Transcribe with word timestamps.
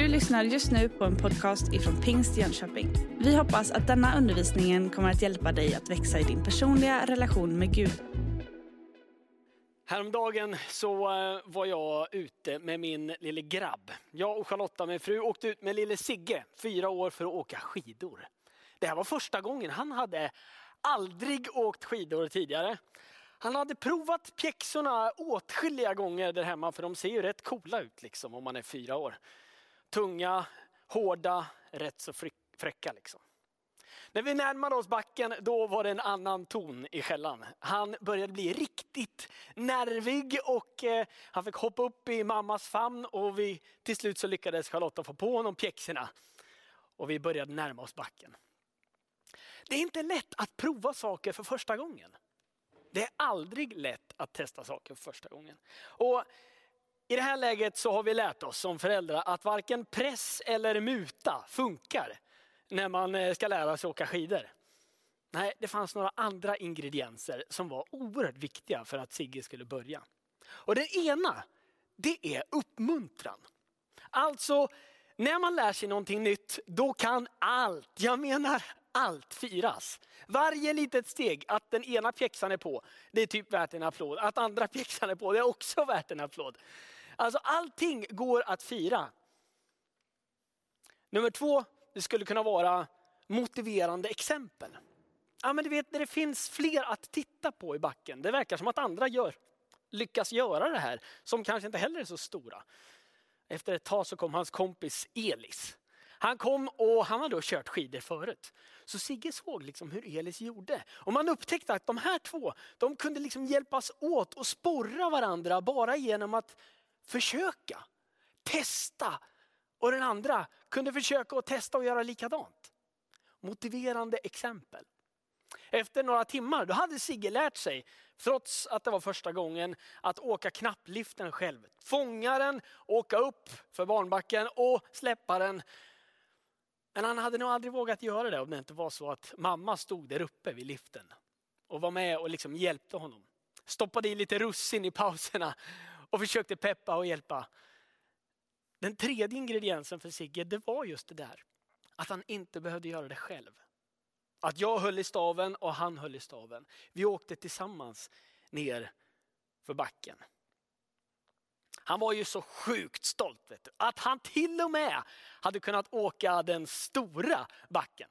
Du 0.00 0.08
lyssnar 0.08 0.44
just 0.44 0.72
nu 0.72 0.88
på 0.88 1.04
en 1.04 1.16
podcast 1.16 1.72
ifrån 1.72 2.00
Pingst 2.02 2.36
Jönköping. 2.36 2.88
Vi 3.18 3.36
hoppas 3.36 3.70
att 3.70 3.86
denna 3.86 4.18
undervisning 4.18 4.90
kommer 4.90 5.10
att 5.10 5.22
hjälpa 5.22 5.52
dig 5.52 5.74
att 5.74 5.90
växa 5.90 6.18
i 6.18 6.22
din 6.22 6.44
personliga 6.44 7.06
relation 7.06 7.58
med 7.58 7.74
Gud. 7.74 8.02
Häromdagen 9.86 10.56
så 10.68 10.94
eh, 10.94 11.40
var 11.44 11.66
jag 11.66 12.14
ute 12.14 12.58
med 12.58 12.80
min 12.80 13.14
lille 13.20 13.42
grabb. 13.42 13.90
Jag 14.10 14.38
och 14.38 14.48
Charlotta, 14.48 14.86
min 14.86 15.00
fru, 15.00 15.20
åkte 15.20 15.48
ut 15.48 15.62
med 15.62 15.76
lille 15.76 15.96
Sigge, 15.96 16.44
fyra 16.62 16.88
år, 16.88 17.10
för 17.10 17.24
att 17.24 17.32
åka 17.32 17.58
skidor. 17.58 18.26
Det 18.78 18.86
här 18.86 18.94
var 18.94 19.04
första 19.04 19.40
gången. 19.40 19.70
Han 19.70 19.92
hade 19.92 20.30
aldrig 20.80 21.56
åkt 21.56 21.84
skidor 21.84 22.28
tidigare. 22.28 22.78
Han 23.38 23.54
hade 23.54 23.74
provat 23.74 24.32
pjäxorna 24.36 25.10
åtskilliga 25.10 25.94
gånger 25.94 26.32
där 26.32 26.42
hemma, 26.42 26.72
för 26.72 26.82
de 26.82 26.94
ser 26.94 27.08
ju 27.08 27.22
rätt 27.22 27.42
coola 27.42 27.80
ut 27.80 28.02
liksom 28.02 28.34
om 28.34 28.44
man 28.44 28.56
är 28.56 28.62
fyra 28.62 28.96
år. 28.96 29.18
Tunga, 29.90 30.46
hårda, 30.86 31.46
rätt 31.70 32.00
så 32.00 32.12
fräcka 32.58 32.92
liksom. 32.92 33.20
När 34.12 34.22
vi 34.22 34.34
närmade 34.34 34.76
oss 34.76 34.88
backen 34.88 35.34
då 35.40 35.66
var 35.66 35.84
det 35.84 35.90
en 35.90 36.00
annan 36.00 36.46
ton 36.46 36.86
i 36.92 37.02
skällan. 37.02 37.44
Han 37.58 37.96
började 38.00 38.32
bli 38.32 38.52
riktigt 38.52 39.28
nervig 39.54 40.38
och 40.44 40.84
eh, 40.84 41.06
han 41.22 41.44
fick 41.44 41.54
hoppa 41.54 41.82
upp 41.82 42.08
i 42.08 42.24
mammas 42.24 42.68
famn 42.68 43.04
och 43.04 43.38
vi, 43.38 43.60
till 43.82 43.96
slut 43.96 44.18
så 44.18 44.26
lyckades 44.26 44.68
Charlotta 44.68 45.04
få 45.04 45.14
på 45.14 45.36
honom 45.36 45.54
pjäxorna. 45.54 46.08
Och 46.96 47.10
vi 47.10 47.18
började 47.18 47.54
närma 47.54 47.82
oss 47.82 47.94
backen. 47.94 48.36
Det 49.68 49.74
är 49.74 49.80
inte 49.80 50.02
lätt 50.02 50.34
att 50.36 50.56
prova 50.56 50.94
saker 50.94 51.32
för 51.32 51.42
första 51.42 51.76
gången. 51.76 52.16
Det 52.92 53.02
är 53.02 53.10
aldrig 53.16 53.76
lätt 53.76 54.14
att 54.16 54.32
testa 54.32 54.64
saker 54.64 54.94
för 54.94 55.02
första 55.02 55.28
gången. 55.28 55.58
Och 55.82 56.24
i 57.10 57.16
det 57.16 57.22
här 57.22 57.36
läget 57.36 57.76
så 57.76 57.92
har 57.92 58.02
vi 58.02 58.14
lärt 58.14 58.42
oss 58.42 58.58
som 58.58 58.78
föräldrar 58.78 59.22
att 59.26 59.44
varken 59.44 59.84
press 59.84 60.42
eller 60.46 60.80
muta 60.80 61.44
funkar 61.48 62.18
när 62.68 62.88
man 62.88 63.14
eh, 63.14 63.34
ska 63.34 63.48
lära 63.48 63.76
sig 63.76 63.90
åka 63.90 64.06
skidor. 64.06 64.52
Nej, 65.30 65.52
det 65.58 65.68
fanns 65.68 65.94
några 65.94 66.10
andra 66.14 66.56
ingredienser 66.56 67.44
som 67.48 67.68
var 67.68 67.84
oerhört 67.90 68.36
viktiga 68.36 68.84
för 68.84 68.98
att 68.98 69.12
Sigge 69.12 69.42
skulle 69.42 69.64
börja. 69.64 70.02
Och 70.46 70.74
den 70.74 70.86
ena, 71.06 71.42
det 71.96 72.36
är 72.36 72.44
uppmuntran. 72.50 73.38
Alltså, 74.10 74.68
när 75.16 75.38
man 75.38 75.56
lär 75.56 75.72
sig 75.72 75.88
någonting 75.88 76.22
nytt, 76.22 76.58
då 76.66 76.92
kan 76.92 77.28
allt, 77.38 77.90
jag 77.96 78.18
menar 78.18 78.62
allt 78.92 79.34
firas. 79.34 80.00
Varje 80.26 80.72
litet 80.72 81.06
steg, 81.06 81.44
att 81.48 81.70
den 81.70 81.84
ena 81.84 82.12
pjäxan 82.12 82.52
är 82.52 82.56
på, 82.56 82.82
det 83.12 83.20
är 83.20 83.26
typ 83.26 83.52
värt 83.52 83.74
en 83.74 83.82
applåd. 83.82 84.18
Att 84.18 84.38
andra 84.38 84.68
pjäxan 84.68 85.10
är 85.10 85.14
på, 85.14 85.32
det 85.32 85.38
är 85.38 85.48
också 85.48 85.84
värt 85.84 86.10
en 86.10 86.20
applåd. 86.20 86.58
Alltså 87.20 87.40
allting 87.42 88.06
går 88.10 88.42
att 88.46 88.62
fira. 88.62 89.08
Nummer 91.10 91.30
två, 91.30 91.64
det 91.94 92.02
skulle 92.02 92.24
kunna 92.24 92.42
vara 92.42 92.86
motiverande 93.26 94.08
exempel. 94.08 94.76
Ja, 95.42 95.52
men 95.52 95.64
du 95.64 95.70
vet, 95.70 95.90
det 95.90 96.06
finns 96.06 96.48
fler 96.48 96.82
att 96.82 97.10
titta 97.12 97.52
på 97.52 97.76
i 97.76 97.78
backen, 97.78 98.22
det 98.22 98.30
verkar 98.30 98.56
som 98.56 98.68
att 98.68 98.78
andra 98.78 99.08
gör, 99.08 99.34
lyckas 99.90 100.32
göra 100.32 100.68
det 100.68 100.78
här, 100.78 101.00
som 101.24 101.44
kanske 101.44 101.66
inte 101.66 101.78
heller 101.78 102.00
är 102.00 102.04
så 102.04 102.16
stora. 102.16 102.62
Efter 103.48 103.72
ett 103.72 103.84
tag 103.84 104.06
så 104.06 104.16
kom 104.16 104.34
hans 104.34 104.50
kompis 104.50 105.08
Elis. 105.14 105.76
Han 106.18 106.38
kom 106.38 106.68
och 106.68 107.06
han 107.06 107.20
hade 107.20 107.36
då 107.36 107.40
kört 107.42 107.68
skidor 107.68 108.00
förut. 108.00 108.52
Så 108.84 108.98
Sigge 108.98 109.32
såg 109.32 109.62
liksom 109.62 109.90
hur 109.90 110.18
Elis 110.18 110.40
gjorde. 110.40 110.84
Och 110.90 111.12
man 111.12 111.28
upptäckte 111.28 111.74
att 111.74 111.86
de 111.86 111.96
här 111.96 112.18
två, 112.18 112.52
de 112.78 112.96
kunde 112.96 113.20
liksom 113.20 113.44
hjälpas 113.44 113.92
åt 114.00 114.34
och 114.34 114.46
sporra 114.46 115.10
varandra 115.10 115.60
bara 115.60 115.96
genom 115.96 116.34
att 116.34 116.56
försöka, 117.06 117.84
testa. 118.42 119.20
Och 119.78 119.90
den 119.90 120.02
andra 120.02 120.46
kunde 120.68 120.92
försöka 120.92 121.36
och 121.36 121.46
testa 121.46 121.78
och 121.78 121.84
göra 121.84 122.02
likadant. 122.02 122.72
Motiverande 123.40 124.16
exempel. 124.16 124.84
Efter 125.70 126.02
några 126.02 126.24
timmar 126.24 126.66
då 126.66 126.74
hade 126.74 126.98
Sigge 126.98 127.30
lärt 127.30 127.56
sig, 127.56 127.84
trots 128.16 128.66
att 128.66 128.84
det 128.84 128.90
var 128.90 129.00
första 129.00 129.32
gången, 129.32 129.76
att 130.02 130.18
åka 130.18 130.50
knappliften 130.50 131.32
själv. 131.32 131.66
Fånga 131.84 132.38
den, 132.38 132.60
åka 132.86 133.16
upp 133.16 133.50
för 133.72 133.86
barnbacken 133.86 134.48
och 134.56 134.80
släppa 134.92 135.38
den 135.38 135.62
men 136.94 137.04
han 137.04 137.18
hade 137.18 137.38
nog 137.38 137.48
aldrig 137.48 137.72
vågat 137.72 138.02
göra 138.02 138.30
det 138.30 138.40
om 138.40 138.50
det 138.50 138.58
inte 138.58 138.74
var 138.74 138.90
så 138.90 139.10
att 139.10 139.34
mamma 139.38 139.76
stod 139.76 140.08
där 140.08 140.20
uppe 140.20 140.52
vid 140.52 140.66
liften 140.66 141.12
och 141.68 141.80
var 141.80 141.90
med 141.90 142.18
och 142.18 142.30
liksom 142.30 142.56
hjälpte 142.56 142.96
honom. 142.96 143.26
Stoppade 143.64 144.08
i 144.08 144.14
lite 144.14 144.38
russin 144.38 144.84
i 144.84 144.90
pauserna 144.90 145.54
och 146.10 146.20
försökte 146.20 146.56
peppa 146.56 146.96
och 146.96 147.06
hjälpa. 147.06 147.48
Den 148.78 148.96
tredje 148.96 149.38
ingrediensen 149.38 150.00
för 150.00 150.10
Sigge, 150.10 150.44
det 150.44 150.66
var 150.66 150.84
just 150.84 151.08
det 151.08 151.14
där. 151.14 151.44
Att 151.96 152.08
han 152.08 152.22
inte 152.26 152.60
behövde 152.60 152.88
göra 152.88 153.08
det 153.08 153.16
själv. 153.16 153.52
Att 154.40 154.58
jag 154.58 154.78
höll 154.78 154.98
i 154.98 155.04
staven 155.04 155.54
och 155.54 155.74
han 155.74 155.98
höll 155.98 156.14
i 156.14 156.20
staven. 156.20 156.66
Vi 156.92 157.04
åkte 157.04 157.36
tillsammans 157.36 158.10
ner 158.50 158.92
för 159.62 159.74
backen. 159.74 160.16
Han 161.84 162.00
var 162.00 162.12
ju 162.12 162.24
så 162.24 162.42
sjukt 162.42 163.04
stolt 163.04 163.40
vet 163.48 163.64
du, 163.64 163.70
att 163.76 163.98
han 163.98 164.20
till 164.20 164.60
och 164.60 164.70
med 164.70 165.02
hade 165.40 165.60
kunnat 165.60 165.86
åka 165.90 166.42
den 166.42 166.66
stora 166.66 167.46
backen. 167.68 168.10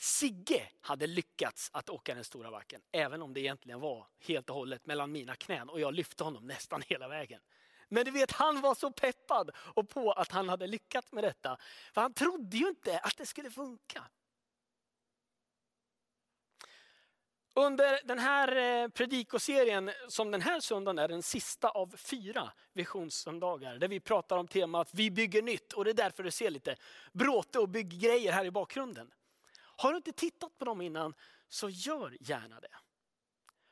Sigge 0.00 0.70
hade 0.80 1.06
lyckats 1.06 1.70
att 1.72 1.90
åka 1.90 2.14
den 2.14 2.24
stora 2.24 2.50
backen, 2.50 2.80
även 2.92 3.22
om 3.22 3.34
det 3.34 3.40
egentligen 3.40 3.80
var 3.80 4.06
helt 4.18 4.50
och 4.50 4.56
hållet 4.56 4.86
mellan 4.86 5.12
mina 5.12 5.34
knän 5.34 5.68
och 5.68 5.80
jag 5.80 5.94
lyfte 5.94 6.24
honom 6.24 6.46
nästan 6.46 6.82
hela 6.86 7.08
vägen. 7.08 7.40
Men 7.88 8.04
du 8.04 8.10
vet, 8.10 8.32
han 8.32 8.60
var 8.60 8.74
så 8.74 8.90
peppad 8.90 9.50
och 9.56 9.88
på 9.88 10.12
att 10.12 10.32
han 10.32 10.48
hade 10.48 10.66
lyckats 10.66 11.12
med 11.12 11.24
detta. 11.24 11.58
För 11.94 12.00
han 12.00 12.12
trodde 12.14 12.56
ju 12.56 12.68
inte 12.68 12.98
att 12.98 13.16
det 13.16 13.26
skulle 13.26 13.50
funka. 13.50 14.04
Under 17.54 18.00
den 18.04 18.18
här 18.18 18.56
eh, 18.56 18.88
predikoserien, 18.88 19.90
som 20.08 20.30
den 20.30 20.40
här 20.40 20.60
söndagen 20.60 20.98
är 20.98 21.08
den 21.08 21.22
sista 21.22 21.68
av 21.68 21.96
fyra 21.96 22.52
visionssöndagar, 22.72 23.78
där 23.78 23.88
vi 23.88 24.00
pratar 24.00 24.36
om 24.36 24.48
temat 24.48 24.90
vi 24.92 25.10
bygger 25.10 25.42
nytt 25.42 25.72
och 25.72 25.84
det 25.84 25.90
är 25.90 25.94
därför 25.94 26.22
du 26.22 26.30
ser 26.30 26.50
lite 26.50 26.76
bråte 27.12 27.58
och 27.58 27.68
bygggrejer 27.68 28.32
här 28.32 28.44
i 28.44 28.50
bakgrunden. 28.50 29.10
Har 29.80 29.90
du 29.90 29.96
inte 29.96 30.12
tittat 30.12 30.58
på 30.58 30.64
dem 30.64 30.80
innan 30.80 31.14
så 31.48 31.68
gör 31.68 32.16
gärna 32.20 32.60
det. 32.60 32.76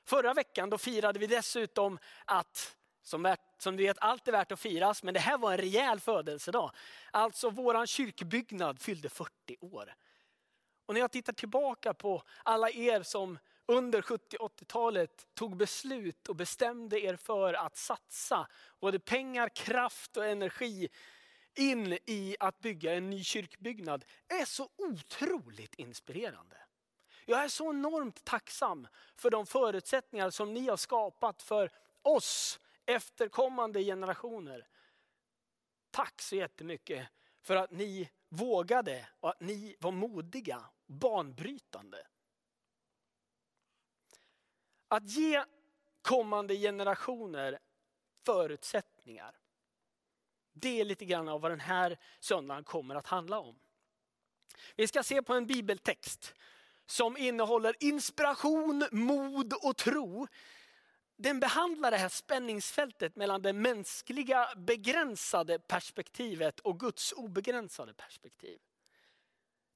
Förra 0.07 0.35
veckan 0.35 0.71
då 0.71 0.79
firade 0.79 1.19
vi 1.19 1.27
dessutom 1.27 1.99
att, 2.25 2.77
som, 3.03 3.37
som 3.59 3.77
du 3.77 3.83
vet, 3.83 3.97
allt 4.01 4.29
är 4.29 4.33
värt 4.33 4.53
att 4.53 4.61
firas, 4.61 5.03
men 5.03 5.15
det 5.15 5.21
här 5.21 5.39
var 5.39 5.53
en 5.53 5.59
rejäl 5.59 6.01
födelsedag. 6.01 6.71
Alltså 7.11 7.51
våran 7.51 7.87
kyrkbyggnad 7.87 8.81
fyllde 8.81 9.09
40 9.09 9.57
år. 9.61 9.95
Och 10.87 10.95
när 10.95 11.01
jag 11.01 11.13
tittar 11.13 11.33
tillbaka 11.33 11.95
på 11.95 12.23
alla 12.43 12.71
er 12.71 13.03
som 13.03 13.39
under 13.67 14.03
70-80-talet 14.03 15.27
tog 15.35 15.57
beslut 15.57 16.29
och 16.29 16.37
bestämde 16.37 17.01
er 17.01 17.17
för 17.17 17.55
att 17.55 17.77
satsa 17.77 18.49
både 18.81 18.99
pengar, 18.99 19.49
kraft 19.49 20.17
och 20.17 20.27
energi 20.27 20.89
in 21.59 21.99
i 22.07 22.37
att 22.41 22.59
bygga 22.59 22.95
en 22.95 23.11
ny 23.11 23.25
kyrkbyggnad 23.25 24.05
är 24.29 24.45
så 24.45 24.69
otroligt 24.77 25.75
inspirerande. 25.75 26.57
Jag 27.25 27.45
är 27.45 27.49
så 27.49 27.71
enormt 27.71 28.25
tacksam 28.25 28.89
för 29.17 29.31
de 29.31 29.47
förutsättningar 29.47 30.31
som 30.31 30.55
ni 30.55 30.69
har 30.69 30.77
skapat 30.77 31.43
för 31.43 31.71
oss 32.03 32.61
efterkommande 32.87 33.85
generationer. 33.85 34.69
Tack 35.91 36.23
så 36.23 36.37
jättemycket 36.37 37.09
för 37.41 37.57
att 37.57 37.71
ni 37.71 38.11
vågade 38.29 39.09
och 39.21 39.31
att 39.31 39.41
ni 39.41 39.77
var 39.81 39.93
modiga, 39.93 40.65
banbrytande. 40.87 42.07
Att 44.89 45.11
ge 45.11 45.45
kommande 46.03 46.57
generationer 46.57 47.59
förutsättningar. 48.25 49.39
Det 50.59 50.81
är 50.81 50.85
lite 50.85 51.05
grann 51.05 51.29
av 51.29 51.41
vad 51.41 51.51
den 51.51 51.61
här 51.61 51.99
söndagen 52.21 52.65
kommer 52.65 52.95
att 52.95 53.07
handla 53.07 53.39
om. 53.39 53.59
Vi 54.77 54.89
ska 54.89 55.03
se 55.03 55.23
på 55.23 55.35
en 55.35 55.47
bibeltext 55.47 56.35
som 56.87 57.17
innehåller 57.17 57.75
inspiration, 57.81 58.85
mod 58.93 59.53
och 59.53 59.77
tro. 59.77 60.27
Den 61.17 61.41
behandlar 61.41 61.91
det 61.91 61.97
här 61.97 62.09
spänningsfältet 62.09 63.17
mellan 63.17 63.43
det 63.43 63.53
mänskliga 63.53 64.49
begränsade 64.57 65.59
perspektivet 65.59 66.61
och 66.61 66.81
Guds 66.81 67.13
obegränsade 67.13 67.95
perspektiv. 67.95 68.59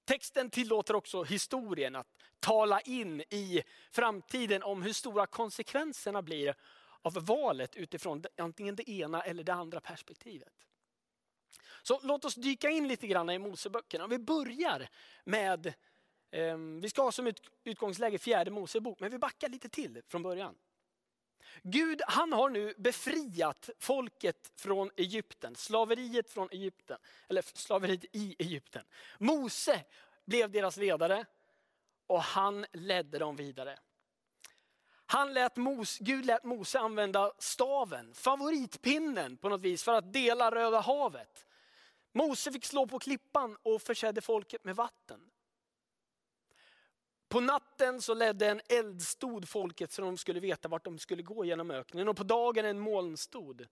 Texten 0.04 0.50
tillåter 0.50 0.94
också 0.94 1.22
historien 1.22 1.96
att 1.96 2.06
tala 2.40 2.80
in 2.80 3.20
i 3.20 3.62
framtiden 3.90 4.62
om 4.62 4.82
hur 4.82 4.92
stora 4.92 5.26
konsekvenserna 5.26 6.22
blir 6.22 6.54
av 7.02 7.26
valet 7.26 7.76
utifrån 7.76 8.24
antingen 8.38 8.76
det 8.76 8.90
ena 8.90 9.22
eller 9.22 9.44
det 9.44 9.54
andra 9.54 9.80
perspektivet. 9.80 10.52
Så 11.82 12.00
låt 12.02 12.24
oss 12.24 12.34
dyka 12.34 12.70
in 12.70 12.88
lite 12.88 13.06
grann 13.06 13.30
i 13.30 13.38
Moseböckerna. 13.38 14.06
Vi 14.06 14.18
börjar 14.18 14.88
med, 15.24 15.66
eh, 16.30 16.56
vi 16.56 16.88
ska 16.90 17.02
ha 17.02 17.12
som 17.12 17.32
utgångsläge 17.64 18.18
fjärde 18.18 18.50
Mosebok, 18.50 19.00
men 19.00 19.10
vi 19.10 19.18
backar 19.18 19.48
lite 19.48 19.68
till 19.68 20.02
från 20.08 20.22
början. 20.22 20.54
Gud 21.62 22.02
han 22.06 22.32
har 22.32 22.50
nu 22.50 22.74
befriat 22.78 23.70
folket 23.78 24.52
från 24.56 24.90
Egypten, 24.96 25.56
slaveriet 25.56 26.30
från 26.30 26.48
Egypten, 26.50 26.98
eller 27.28 27.42
slaveriet 27.42 28.04
i 28.12 28.36
Egypten. 28.38 28.84
Mose 29.18 29.84
blev 30.24 30.50
deras 30.50 30.76
ledare 30.76 31.26
och 32.06 32.22
han 32.22 32.66
ledde 32.72 33.18
dem 33.18 33.36
vidare. 33.36 33.78
Han 35.12 35.34
lät 35.34 35.56
Mos, 35.56 35.98
Gud 35.98 36.24
lät 36.24 36.44
Mose 36.44 36.78
använda 36.78 37.32
staven, 37.38 38.14
favoritpinnen 38.14 39.36
på 39.36 39.48
något 39.48 39.60
vis 39.60 39.82
för 39.82 39.92
att 39.92 40.12
dela 40.12 40.50
Röda 40.50 40.80
havet. 40.80 41.46
Mose 42.12 42.52
fick 42.52 42.64
slå 42.64 42.86
på 42.86 42.98
klippan 42.98 43.56
och 43.62 43.82
försedde 43.82 44.20
folket 44.20 44.64
med 44.64 44.76
vatten. 44.76 45.20
På 47.28 47.40
natten 47.40 48.00
så 48.00 48.14
ledde 48.14 48.46
en 48.46 48.60
eldstod 48.68 49.48
folket 49.48 49.92
så 49.92 50.02
de 50.02 50.16
skulle 50.16 50.40
veta 50.40 50.68
vart 50.68 50.84
de 50.84 50.98
skulle 50.98 51.22
gå 51.22 51.44
genom 51.44 51.70
öknen 51.70 52.08
och 52.08 52.16
på 52.16 52.24
dagen 52.24 52.64
en 52.64 52.80
molnstod. 52.80 53.66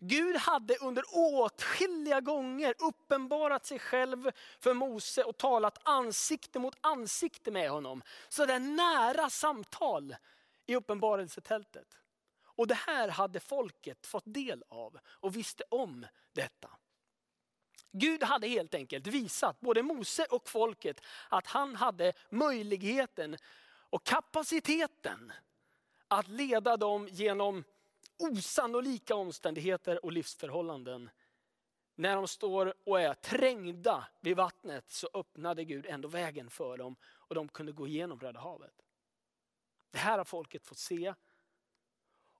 Gud 0.00 0.36
hade 0.36 0.76
under 0.76 1.04
åtskilliga 1.12 2.20
gånger 2.20 2.74
uppenbarat 2.78 3.66
sig 3.66 3.78
själv 3.78 4.30
för 4.60 4.74
Mose 4.74 5.24
och 5.24 5.36
talat 5.36 5.78
ansikte 5.82 6.58
mot 6.58 6.76
ansikte 6.80 7.50
med 7.50 7.70
honom. 7.70 8.02
Så 8.28 8.46
det 8.46 8.54
är 8.54 8.60
nära 8.60 9.30
samtal 9.30 10.14
i 10.66 10.76
uppenbarelsetältet. 10.76 11.86
Och 12.44 12.66
det 12.66 12.74
här 12.74 13.08
hade 13.08 13.40
folket 13.40 14.06
fått 14.06 14.24
del 14.26 14.64
av 14.68 14.98
och 15.06 15.36
visste 15.36 15.64
om 15.68 16.06
detta. 16.32 16.70
Gud 17.92 18.22
hade 18.22 18.48
helt 18.48 18.74
enkelt 18.74 19.06
visat 19.06 19.60
både 19.60 19.82
Mose 19.82 20.24
och 20.24 20.48
folket 20.48 21.00
att 21.28 21.46
han 21.46 21.76
hade 21.76 22.12
möjligheten 22.30 23.36
och 23.90 24.04
kapaciteten 24.04 25.32
att 26.08 26.28
leda 26.28 26.76
dem 26.76 27.08
genom 27.08 27.64
osannolika 28.18 29.14
omständigheter 29.14 30.04
och 30.04 30.12
livsförhållanden. 30.12 31.10
När 31.94 32.16
de 32.16 32.28
står 32.28 32.74
och 32.84 33.00
är 33.00 33.14
trängda 33.14 34.08
vid 34.20 34.36
vattnet 34.36 34.90
så 34.90 35.08
öppnade 35.14 35.64
Gud 35.64 35.86
ändå 35.86 36.08
vägen 36.08 36.50
för 36.50 36.76
dem 36.76 36.96
och 37.04 37.34
de 37.34 37.48
kunde 37.48 37.72
gå 37.72 37.86
igenom 37.86 38.20
Röda 38.20 38.40
havet. 38.40 38.74
Det 39.92 39.98
här 39.98 40.18
har 40.18 40.24
folket 40.24 40.66
fått 40.66 40.78
se. 40.78 41.14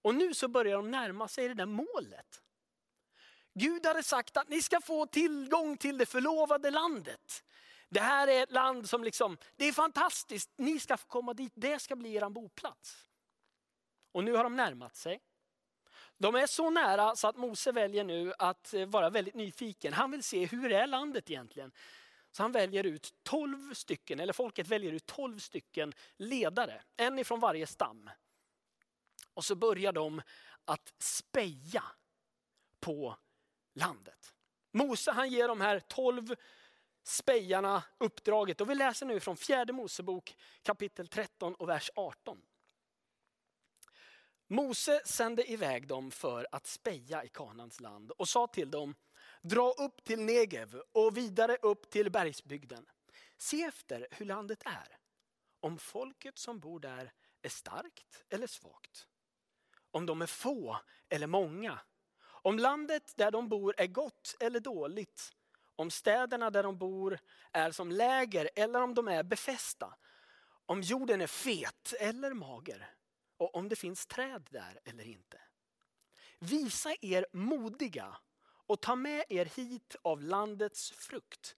Och 0.03 0.15
nu 0.15 0.35
så 0.35 0.49
börjar 0.49 0.77
de 0.77 0.91
närma 0.91 1.29
sig 1.29 1.49
det 1.49 1.55
där 1.55 1.67
målet. 1.67 2.43
Gud 3.55 3.87
hade 3.87 4.03
sagt 4.03 4.37
att 4.37 4.49
ni 4.49 4.63
ska 4.63 4.81
få 4.81 5.07
tillgång 5.07 5.77
till 5.77 5.99
det 5.99 6.07
förlovade 6.07 6.71
landet. 6.71 7.45
Det 7.89 8.01
här 8.01 8.29
är 8.29 8.43
ett 8.43 8.53
land 8.53 8.89
som 8.89 9.05
liksom, 9.05 9.39
det 9.57 9.65
är 9.65 9.73
fantastiskt, 9.73 10.51
ni 10.57 10.81
ska 10.81 10.97
få 10.97 11.07
komma 11.07 11.35
dit, 11.35 11.53
det 11.55 11.79
ska 11.79 11.97
bli 11.97 12.15
er 12.15 12.29
boplats. 12.29 13.07
Och 14.13 14.25
nu 14.25 14.33
har 14.33 14.45
de 14.45 14.57
närmat 14.57 14.97
sig. 14.97 15.21
De 16.19 16.35
är 16.35 16.47
så 16.47 16.71
nära 16.71 17.17
så 17.17 17.29
att 17.29 17.37
Mose 17.37 17.73
väljer 17.73 18.05
nu 18.05 18.33
att 18.39 18.75
eh, 18.75 18.87
vara 18.87 19.11
väldigt 19.11 19.35
nyfiken. 19.35 19.93
Han 19.93 20.11
vill 20.11 20.23
se 20.23 20.47
hur 20.47 20.73
är 20.73 20.87
landet 20.87 21.31
egentligen. 21.31 21.73
Så 22.33 22.43
han 22.43 22.53
väljer 22.53 22.85
ut 22.85 23.15
12 23.23 23.75
stycken, 23.75 24.21
eller 24.21 24.33
folket 24.33 24.69
väljer 24.69 24.93
ut 24.93 25.07
12 25.07 25.39
stycken 25.39 25.93
ledare, 26.17 26.83
en 26.97 27.19
ifrån 27.19 27.41
varje 27.41 27.67
stam. 27.67 28.11
Och 29.35 29.45
så 29.45 29.55
börjar 29.55 29.93
de 29.93 30.23
att 30.65 30.95
speja 30.99 31.85
på 32.81 33.17
landet. 33.75 34.35
Mose 34.71 35.13
han 35.13 35.31
ger 35.31 35.49
de 35.49 35.61
här 35.61 35.81
12 35.81 36.35
spejarna 37.03 37.83
uppdraget 37.99 38.61
och 38.61 38.71
vi 38.71 38.75
läser 38.75 39.07
nu 39.07 39.21
från 39.21 39.37
fjärde 39.37 39.73
Mosebok 39.73 40.37
kapitel 40.63 41.09
13 41.09 41.55
och 41.55 41.69
vers 41.69 41.91
18. 41.95 42.43
Mose 44.49 45.03
sände 45.05 45.53
iväg 45.53 45.87
dem 45.87 46.11
för 46.11 46.47
att 46.53 46.67
speja 46.67 47.25
i 47.25 47.29
Kanans 47.29 47.81
land 47.81 48.11
och 48.11 48.29
sa 48.29 48.47
till 48.47 48.71
dem, 48.71 48.95
dra 49.43 49.71
upp 49.71 50.05
till 50.05 50.21
Negev 50.21 50.83
och 50.93 51.17
vidare 51.17 51.57
upp 51.63 51.91
till 51.91 52.11
bergsbygden. 52.11 52.87
Se 53.37 53.63
efter 53.63 54.07
hur 54.11 54.27
landet 54.27 54.63
är, 54.65 54.97
om 55.61 55.79
folket 55.79 56.39
som 56.39 56.61
bor 56.61 56.81
där 56.81 57.13
är 57.43 57.49
starkt 57.49 58.25
eller 58.29 58.47
svagt. 58.47 59.07
Om 59.91 60.07
de 60.07 60.23
är 60.23 60.27
få 60.27 60.81
eller 61.09 61.27
många. 61.27 61.81
Om 62.23 62.59
landet 62.59 63.13
där 63.17 63.31
de 63.31 63.49
bor 63.49 63.75
är 63.79 63.87
gott 63.87 64.37
eller 64.41 64.61
dåligt. 64.61 65.33
Om 65.77 65.91
städerna 65.91 66.51
där 66.51 66.63
de 66.63 66.79
bor 66.79 67.19
är 67.53 67.71
som 67.71 67.93
läger 67.93 68.51
eller 68.57 68.83
om 68.83 68.95
de 68.95 69.09
är 69.09 69.23
befästa. 69.23 69.95
Om 70.67 70.83
jorden 70.83 71.21
är 71.21 71.27
fet 71.27 71.95
eller 72.01 72.33
mager 72.35 72.95
och 73.37 73.55
om 73.55 73.69
det 73.69 73.77
finns 73.77 74.07
träd 74.07 74.49
där 74.51 74.81
eller 74.85 75.05
inte. 75.05 75.41
Visa 76.39 76.95
er 77.01 77.27
modiga 77.33 78.17
och 78.73 78.81
ta 78.81 78.97
med 78.97 79.25
er 79.29 79.45
hit 79.45 79.97
av 80.03 80.23
landets 80.23 80.91
frukt. 80.91 81.57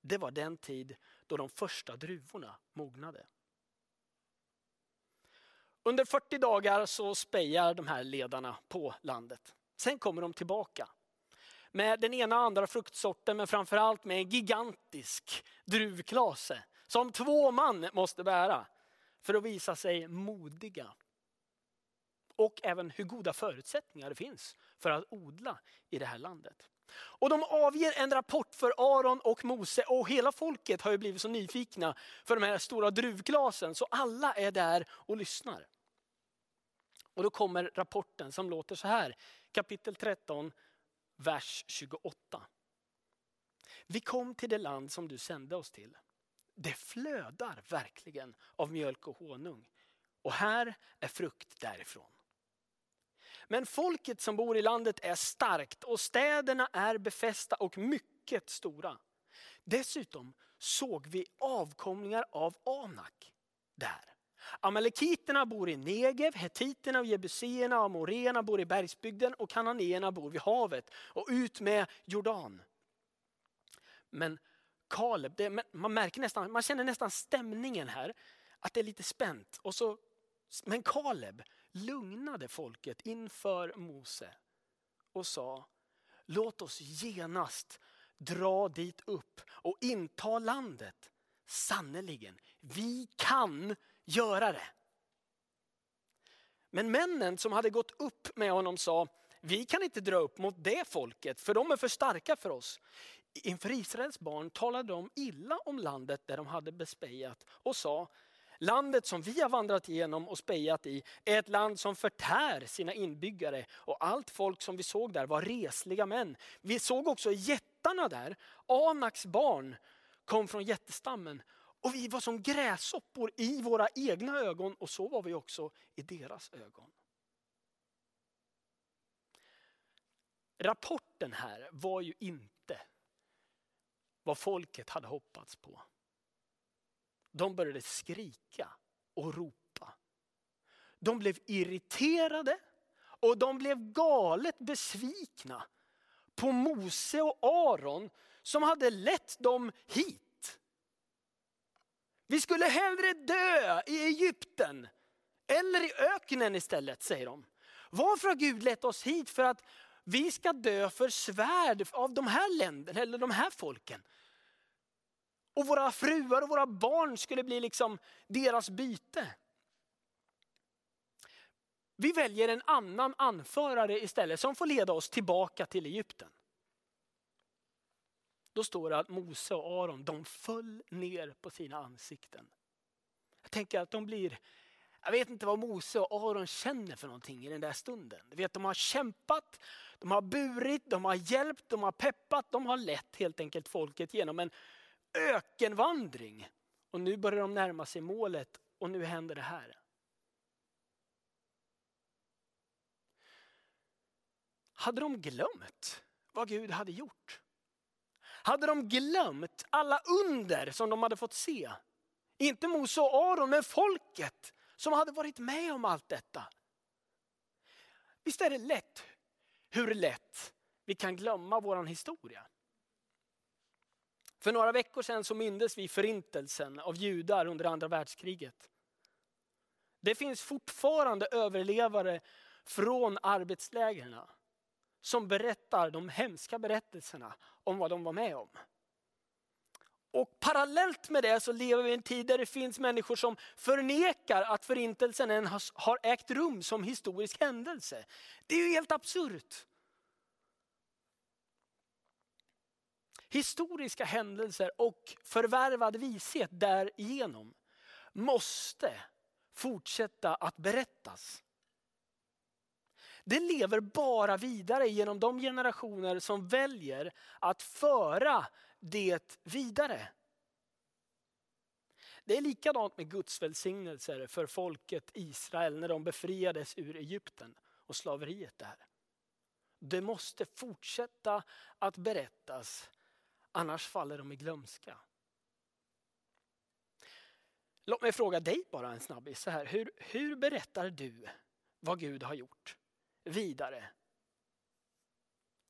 Det 0.00 0.18
var 0.18 0.30
den 0.30 0.56
tid 0.56 0.96
då 1.26 1.36
de 1.36 1.48
första 1.48 1.96
druvorna 1.96 2.56
mognade. 2.72 3.26
Under 5.82 6.04
40 6.04 6.38
dagar 6.38 6.86
så 6.86 7.14
spejar 7.14 7.74
de 7.74 7.86
här 7.86 8.04
ledarna 8.04 8.56
på 8.68 8.94
landet. 9.02 9.54
Sen 9.76 9.98
kommer 9.98 10.22
de 10.22 10.32
tillbaka 10.32 10.88
med 11.72 12.00
den 12.00 12.14
ena 12.14 12.36
och 12.38 12.44
andra 12.44 12.66
fruktsorten 12.66 13.36
men 13.36 13.46
framförallt 13.46 14.04
med 14.04 14.16
en 14.16 14.28
gigantisk 14.28 15.44
druvklase 15.64 16.64
som 16.86 17.12
två 17.12 17.50
man 17.50 17.88
måste 17.92 18.24
bära 18.24 18.66
för 19.22 19.34
att 19.34 19.42
visa 19.42 19.76
sig 19.76 20.08
modiga. 20.08 20.94
Och 22.36 22.60
även 22.62 22.90
hur 22.90 23.04
goda 23.04 23.32
förutsättningar 23.32 24.08
det 24.08 24.14
finns 24.14 24.56
för 24.78 24.90
att 24.90 25.04
odla 25.08 25.60
i 25.90 25.98
det 25.98 26.06
här 26.06 26.18
landet. 26.18 26.68
Och 26.92 27.30
de 27.30 27.42
avger 27.42 27.92
en 27.98 28.10
rapport 28.10 28.54
för 28.54 28.72
Aron 28.76 29.20
och 29.20 29.44
Mose 29.44 29.82
och 29.82 30.08
hela 30.08 30.32
folket 30.32 30.82
har 30.82 30.90
ju 30.90 30.98
blivit 30.98 31.22
så 31.22 31.28
nyfikna 31.28 31.94
för 32.24 32.36
de 32.36 32.46
här 32.46 32.58
stora 32.58 32.90
druvglasen 32.90 33.74
så 33.74 33.84
alla 33.90 34.32
är 34.34 34.52
där 34.52 34.86
och 34.90 35.16
lyssnar. 35.16 35.66
Och 37.14 37.22
då 37.22 37.30
kommer 37.30 37.70
rapporten 37.74 38.32
som 38.32 38.50
låter 38.50 38.74
så 38.74 38.88
här, 38.88 39.16
kapitel 39.52 39.94
13, 39.94 40.52
vers 41.16 41.64
28. 41.68 42.46
Vi 43.86 44.00
kom 44.00 44.34
till 44.34 44.50
det 44.50 44.58
land 44.58 44.92
som 44.92 45.08
du 45.08 45.18
sände 45.18 45.56
oss 45.56 45.70
till 45.70 45.96
det 46.54 46.74
flödar 46.74 47.62
verkligen 47.68 48.34
av 48.56 48.72
mjölk 48.72 49.08
och 49.08 49.16
honung. 49.16 49.66
Och 50.22 50.32
här 50.32 50.74
är 51.00 51.08
frukt 51.08 51.60
därifrån. 51.60 52.10
Men 53.48 53.66
folket 53.66 54.20
som 54.20 54.36
bor 54.36 54.56
i 54.56 54.62
landet 54.62 55.00
är 55.02 55.14
starkt 55.14 55.84
och 55.84 56.00
städerna 56.00 56.68
är 56.72 56.98
befästa 56.98 57.56
och 57.56 57.78
mycket 57.78 58.50
stora. 58.50 58.98
Dessutom 59.64 60.34
såg 60.58 61.06
vi 61.06 61.26
avkomlingar 61.38 62.24
av 62.30 62.54
Anak 62.64 63.32
där. 63.74 64.14
Amalekiterna 64.60 65.46
bor 65.46 65.68
i 65.68 65.76
Negev, 65.76 66.34
hetiterna 66.34 66.98
och 66.98 67.06
jebuséerna 67.06 67.78
och 67.78 67.84
amoreerna 67.84 68.42
bor 68.42 68.60
i 68.60 68.64
bergsbygden 68.64 69.34
och 69.34 69.50
kananéerna 69.50 70.12
bor 70.12 70.30
vid 70.30 70.40
havet 70.40 70.90
och 70.94 71.26
ut 71.30 71.60
med 71.60 71.86
Jordan. 72.04 72.62
Men 74.10 74.38
Kaleb, 74.88 75.36
det, 75.36 75.64
man 75.72 75.94
märker 75.94 76.20
nästan, 76.20 76.52
man 76.52 76.62
känner 76.62 76.84
nästan 76.84 77.10
stämningen 77.10 77.88
här, 77.88 78.14
att 78.60 78.74
det 78.74 78.80
är 78.80 78.84
lite 78.84 79.02
spänt. 79.02 79.58
Och 79.62 79.74
så, 79.74 79.98
men 80.64 80.82
Kaleb 80.82 81.42
lugnade 81.74 82.48
folket 82.48 83.06
inför 83.06 83.74
Mose 83.76 84.34
och 85.12 85.26
sa, 85.26 85.66
låt 86.26 86.62
oss 86.62 86.80
genast 86.80 87.80
dra 88.18 88.68
dit 88.68 89.02
upp 89.06 89.40
och 89.50 89.78
inta 89.80 90.38
landet. 90.38 91.10
Sannerligen, 91.46 92.38
vi 92.60 93.08
kan 93.16 93.76
göra 94.04 94.52
det. 94.52 94.68
Men 96.70 96.90
männen 96.90 97.38
som 97.38 97.52
hade 97.52 97.70
gått 97.70 97.90
upp 98.00 98.36
med 98.36 98.52
honom 98.52 98.76
sa, 98.76 99.08
vi 99.40 99.64
kan 99.64 99.82
inte 99.82 100.00
dra 100.00 100.16
upp 100.16 100.38
mot 100.38 100.54
det 100.64 100.88
folket 100.88 101.40
för 101.40 101.54
de 101.54 101.70
är 101.70 101.76
för 101.76 101.88
starka 101.88 102.36
för 102.36 102.50
oss 102.50 102.80
inför 103.42 103.70
Israels 103.70 104.20
barn 104.20 104.50
talade 104.50 104.92
de 104.92 105.10
illa 105.14 105.58
om 105.64 105.78
landet 105.78 106.22
där 106.26 106.36
de 106.36 106.46
hade 106.46 106.72
bespejat 106.72 107.44
och 107.48 107.76
sa 107.76 108.08
Landet 108.58 109.06
som 109.06 109.22
vi 109.22 109.40
har 109.40 109.48
vandrat 109.48 109.88
igenom 109.88 110.28
och 110.28 110.38
spejat 110.38 110.86
i 110.86 111.02
är 111.24 111.38
ett 111.38 111.48
land 111.48 111.80
som 111.80 111.96
förtär 111.96 112.66
sina 112.66 112.94
inbyggare 112.94 113.66
och 113.72 114.04
allt 114.04 114.30
folk 114.30 114.62
som 114.62 114.76
vi 114.76 114.82
såg 114.82 115.12
där 115.12 115.26
var 115.26 115.42
resliga 115.42 116.06
män. 116.06 116.36
Vi 116.60 116.78
såg 116.78 117.08
också 117.08 117.32
jättarna 117.32 118.08
där. 118.08 118.36
Anaks 118.66 119.26
barn 119.26 119.76
kom 120.24 120.48
från 120.48 120.64
jättestammen 120.64 121.42
och 121.56 121.94
vi 121.94 122.08
var 122.08 122.20
som 122.20 122.42
gräshoppor 122.42 123.30
i 123.36 123.62
våra 123.62 123.88
egna 123.94 124.38
ögon 124.38 124.74
och 124.74 124.90
så 124.90 125.08
var 125.08 125.22
vi 125.22 125.34
också 125.34 125.70
i 125.94 126.02
deras 126.02 126.50
ögon. 126.52 126.90
Rapporten 130.58 131.32
här 131.32 131.68
var 131.72 132.00
ju 132.00 132.14
inte 132.18 132.80
vad 134.22 134.38
folket 134.38 134.90
hade 134.90 135.06
hoppats 135.06 135.56
på. 135.56 135.82
De 137.36 137.54
började 137.54 137.82
skrika 137.82 138.68
och 139.14 139.34
ropa. 139.34 139.94
de 140.98 141.18
blev 141.18 141.38
irriterade 141.46 142.58
och 143.00 143.38
de 143.38 143.58
blev 143.58 143.92
galet 143.92 144.58
besvikna 144.58 145.66
på 146.34 146.52
Mose 146.52 147.22
och 147.22 147.38
Aron 147.42 148.10
som 148.42 148.62
hade 148.62 148.90
lett 148.90 149.38
dem 149.38 149.72
hit. 149.86 150.58
Vi 152.26 152.40
skulle 152.40 152.64
hellre 152.64 153.12
dö 153.12 153.82
i 153.86 154.04
Egypten 154.04 154.88
eller 155.46 155.84
i 155.84 155.92
öknen 155.92 156.54
istället, 156.54 157.02
säger 157.02 157.26
de. 157.26 157.46
Varför 157.90 158.28
har 158.28 158.34
Gud 158.34 158.62
lett 158.62 158.84
oss 158.84 159.02
hit? 159.02 159.30
För 159.30 159.44
att 159.44 159.62
vi 160.04 160.30
ska 160.30 160.52
dö 160.52 160.90
för 160.90 161.08
svärd 161.08 161.88
av 161.92 162.14
de 162.14 162.26
här 162.26 162.58
länderna 162.58 163.00
eller 163.00 163.18
de 163.18 163.30
här 163.30 163.50
folken. 163.50 164.02
Och 165.54 165.66
våra 165.66 165.90
fruar 165.90 166.42
och 166.42 166.48
våra 166.48 166.66
barn 166.66 167.18
skulle 167.18 167.44
bli 167.44 167.60
liksom 167.60 167.98
deras 168.26 168.70
byte. 168.70 169.34
Vi 171.96 172.12
väljer 172.12 172.48
en 172.48 172.62
annan 172.64 173.14
anförare 173.18 174.04
istället 174.04 174.40
som 174.40 174.54
får 174.54 174.66
leda 174.66 174.92
oss 174.92 175.10
tillbaka 175.10 175.66
till 175.66 175.86
Egypten. 175.86 176.30
Då 178.52 178.64
står 178.64 178.90
det 178.90 178.98
att 178.98 179.08
Mose 179.08 179.54
och 179.54 179.84
Aron 179.84 180.04
de 180.04 180.24
föll 180.24 180.82
ner 180.90 181.34
på 181.40 181.50
sina 181.50 181.76
ansikten. 181.76 182.48
Jag 183.42 183.50
tänker 183.50 183.80
att 183.80 183.90
de 183.90 184.06
blir, 184.06 184.38
jag 185.02 185.10
vet 185.10 185.28
inte 185.28 185.46
vad 185.46 185.58
Mose 185.58 185.98
och 186.00 186.30
Aron 186.30 186.46
känner 186.46 186.96
för 186.96 187.06
någonting 187.06 187.46
i 187.46 187.48
den 187.48 187.60
där 187.60 187.72
stunden. 187.72 188.20
Du 188.30 188.36
vet, 188.36 188.52
de 188.52 188.64
har 188.64 188.74
kämpat, 188.74 189.64
de 189.98 190.10
har 190.10 190.22
burit, 190.22 190.82
de 190.86 191.04
har 191.04 191.14
hjälpt, 191.14 191.68
de 191.68 191.82
har 191.82 191.92
peppat, 191.92 192.46
de 192.50 192.66
har 192.66 192.76
lett 192.76 193.16
helt 193.16 193.40
enkelt 193.40 193.68
folket 193.68 194.14
genom 194.14 194.38
en 194.38 194.50
ökenvandring. 195.14 196.48
Och 196.90 197.00
nu 197.00 197.16
börjar 197.16 197.40
de 197.40 197.54
närma 197.54 197.86
sig 197.86 198.02
målet 198.02 198.60
och 198.78 198.90
nu 198.90 199.04
händer 199.04 199.34
det 199.34 199.42
här. 199.42 199.78
Hade 204.74 205.00
de 205.00 205.20
glömt 205.20 206.02
vad 206.32 206.48
Gud 206.48 206.70
hade 206.70 206.92
gjort? 206.92 207.40
Hade 208.20 208.66
de 208.66 208.88
glömt 208.88 209.64
alla 209.70 210.00
under 210.22 210.70
som 210.70 210.90
de 210.90 211.02
hade 211.02 211.16
fått 211.16 211.32
se? 211.32 211.70
Inte 212.38 212.68
Mose 212.68 213.00
och 213.00 213.14
Aron, 213.14 213.50
men 213.50 213.62
folket 213.62 214.52
som 214.76 214.92
hade 214.92 215.12
varit 215.12 215.38
med 215.38 215.72
om 215.72 215.84
allt 215.84 216.08
detta. 216.08 216.44
Visst 218.24 218.40
är 218.40 218.50
det 218.50 218.58
lätt 218.58 219.02
hur 219.70 219.94
lätt 219.94 220.54
vi 220.84 220.94
kan 220.94 221.16
glömma 221.16 221.60
vår 221.60 221.84
historia. 221.84 222.46
För 224.44 224.52
några 224.52 224.72
veckor 224.72 225.02
sedan 225.02 225.24
så 225.24 225.34
mindes 225.34 225.78
vi 225.78 225.88
förintelsen 225.88 226.80
av 226.80 226.96
judar 226.96 227.46
under 227.46 227.64
andra 227.64 227.88
världskriget. 227.88 228.68
Det 230.00 230.14
finns 230.14 230.42
fortfarande 230.42 231.26
överlevare 231.32 232.20
från 232.64 233.18
arbetslägren 233.22 234.16
som 235.00 235.28
berättar 235.28 235.90
de 235.90 236.08
hemska 236.08 236.58
berättelserna 236.58 237.34
om 237.64 237.78
vad 237.78 237.90
de 237.90 238.04
var 238.04 238.12
med 238.12 238.36
om. 238.36 238.48
Och 240.10 240.40
parallellt 240.40 241.10
med 241.10 241.22
det 241.22 241.40
så 241.40 241.52
lever 241.52 241.82
vi 241.82 241.90
i 241.90 241.94
en 241.94 242.02
tid 242.02 242.26
där 242.26 242.38
det 242.38 242.46
finns 242.46 242.78
människor 242.78 243.16
som 243.16 243.36
förnekar 243.56 244.42
att 244.42 244.64
förintelsen 244.64 245.30
än 245.30 245.46
har 245.74 245.98
ägt 246.02 246.30
rum 246.30 246.62
som 246.62 246.84
historisk 246.84 247.40
händelse. 247.40 248.04
Det 248.46 248.54
är 248.54 248.68
ju 248.68 248.74
helt 248.74 248.92
absurt. 248.92 249.66
Historiska 253.34 254.04
händelser 254.04 254.70
och 254.80 255.16
förvärvad 255.22 255.96
vishet 255.96 256.50
därigenom 256.52 257.54
måste 258.12 259.02
fortsätta 259.52 260.34
att 260.34 260.56
berättas. 260.56 261.42
Det 263.24 263.40
lever 263.40 263.80
bara 263.80 264.36
vidare 264.36 264.88
genom 264.88 265.20
de 265.20 265.38
generationer 265.38 266.18
som 266.18 266.48
väljer 266.48 267.12
att 267.40 267.62
föra 267.62 268.46
det 268.80 269.38
vidare. 269.42 270.08
Det 272.24 272.36
är 272.36 272.42
likadant 272.42 272.96
med 272.96 273.10
Guds 273.10 273.42
välsignelser 273.42 274.26
för 274.26 274.46
folket 274.46 275.10
Israel 275.14 275.80
när 275.80 275.88
de 275.88 276.04
befriades 276.04 276.78
ur 276.78 276.96
Egypten 276.96 277.58
och 277.86 277.96
slaveriet 277.96 278.58
där. 278.58 278.86
Det 279.78 280.00
måste 280.00 280.46
fortsätta 280.46 281.42
att 281.78 281.96
berättas, 281.96 282.90
annars 283.54 283.86
faller 283.86 284.18
de 284.18 284.32
i 284.32 284.36
glömska. 284.36 284.98
Låt 287.86 288.02
mig 288.02 288.12
fråga 288.12 288.40
dig 288.40 288.64
bara 288.70 288.92
en 288.92 289.00
snabbis. 289.00 289.40
Så 289.40 289.50
här. 289.50 289.66
Hur, 289.66 289.90
hur 289.96 290.36
berättar 290.36 290.90
du 290.90 291.28
vad 291.80 292.00
Gud 292.00 292.22
har 292.22 292.34
gjort? 292.34 292.76
vidare. 293.24 293.90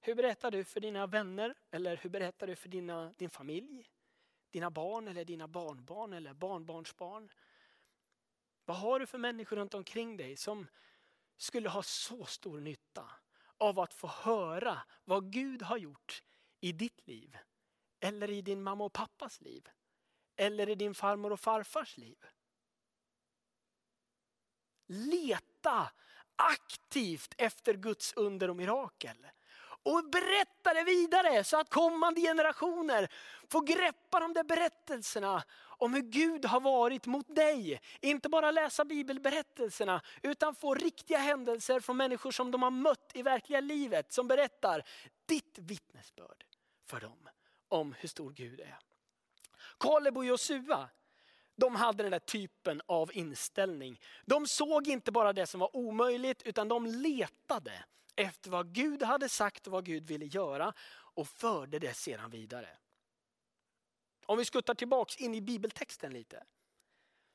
Hur 0.00 0.14
berättar 0.14 0.50
du 0.50 0.64
för 0.64 0.80
dina 0.80 1.06
vänner 1.06 1.54
eller 1.70 1.96
hur 1.96 2.10
berättar 2.10 2.46
du 2.46 2.56
för 2.56 2.68
dina, 2.68 3.12
din 3.16 3.30
familj? 3.30 3.90
Dina 4.50 4.70
barn 4.70 5.08
eller 5.08 5.24
dina 5.24 5.48
barnbarn 5.48 6.12
eller 6.12 6.34
barnbarnsbarn? 6.34 7.30
Vad 8.64 8.76
har 8.76 9.00
du 9.00 9.06
för 9.06 9.18
människor 9.18 9.56
runt 9.56 9.74
omkring 9.74 10.16
dig 10.16 10.36
som 10.36 10.66
skulle 11.36 11.68
ha 11.68 11.82
så 11.82 12.24
stor 12.24 12.60
nytta 12.60 13.10
av 13.56 13.80
att 13.80 13.94
få 13.94 14.06
höra 14.06 14.78
vad 15.04 15.32
Gud 15.32 15.62
har 15.62 15.76
gjort 15.76 16.22
i 16.60 16.72
ditt 16.72 17.06
liv? 17.06 17.38
Eller 18.04 18.30
i 18.30 18.42
din 18.42 18.62
mamma 18.62 18.84
och 18.84 18.92
pappas 18.92 19.40
liv? 19.40 19.68
Eller 20.36 20.68
i 20.68 20.74
din 20.74 20.94
farmor 20.94 21.32
och 21.32 21.40
farfars 21.40 21.96
liv? 21.96 22.16
Leta 24.86 25.90
aktivt 26.36 27.34
efter 27.38 27.74
Guds 27.74 28.12
under 28.12 28.50
och 28.50 28.56
mirakel. 28.56 29.26
Och 29.82 30.10
berätta 30.10 30.74
det 30.74 30.84
vidare 30.84 31.44
så 31.44 31.60
att 31.60 31.70
kommande 31.70 32.20
generationer 32.20 33.08
får 33.50 33.62
greppa 33.62 34.20
de 34.20 34.32
där 34.32 34.44
berättelserna 34.44 35.44
om 35.78 35.94
hur 35.94 36.02
Gud 36.02 36.44
har 36.44 36.60
varit 36.60 37.06
mot 37.06 37.34
dig. 37.36 37.80
Inte 38.00 38.28
bara 38.28 38.50
läsa 38.50 38.84
bibelberättelserna 38.84 40.02
utan 40.22 40.54
få 40.54 40.74
riktiga 40.74 41.18
händelser 41.18 41.80
från 41.80 41.96
människor 41.96 42.30
som 42.30 42.50
de 42.50 42.62
har 42.62 42.70
mött 42.70 43.10
i 43.14 43.22
verkliga 43.22 43.60
livet. 43.60 44.12
Som 44.12 44.28
berättar 44.28 44.82
ditt 45.26 45.58
vittnesbörd 45.58 46.44
för 46.86 47.00
dem 47.00 47.28
om 47.74 47.94
hur 47.98 48.08
stor 48.08 48.30
Gud 48.30 48.60
är. 48.60 48.78
Kaleb 49.78 50.16
och 50.16 50.24
Josua 50.24 50.90
de 51.56 51.76
hade 51.76 52.02
den 52.02 52.12
där 52.12 52.18
typen 52.18 52.82
av 52.86 53.16
inställning. 53.16 54.00
De 54.24 54.46
såg 54.46 54.88
inte 54.88 55.12
bara 55.12 55.32
det 55.32 55.46
som 55.46 55.60
var 55.60 55.76
omöjligt 55.76 56.42
utan 56.42 56.68
de 56.68 56.86
letade 56.86 57.84
efter 58.16 58.50
vad 58.50 58.74
Gud 58.74 59.02
hade 59.02 59.28
sagt 59.28 59.66
och 59.66 59.72
vad 59.72 59.84
Gud 59.84 60.06
ville 60.06 60.26
göra 60.26 60.72
och 61.14 61.28
förde 61.28 61.78
det 61.78 61.94
sedan 61.94 62.30
vidare. 62.30 62.68
Om 64.26 64.38
vi 64.38 64.44
skuttar 64.44 64.74
tillbaks 64.74 65.16
in 65.16 65.34
i 65.34 65.40
bibeltexten 65.40 66.12
lite. 66.12 66.44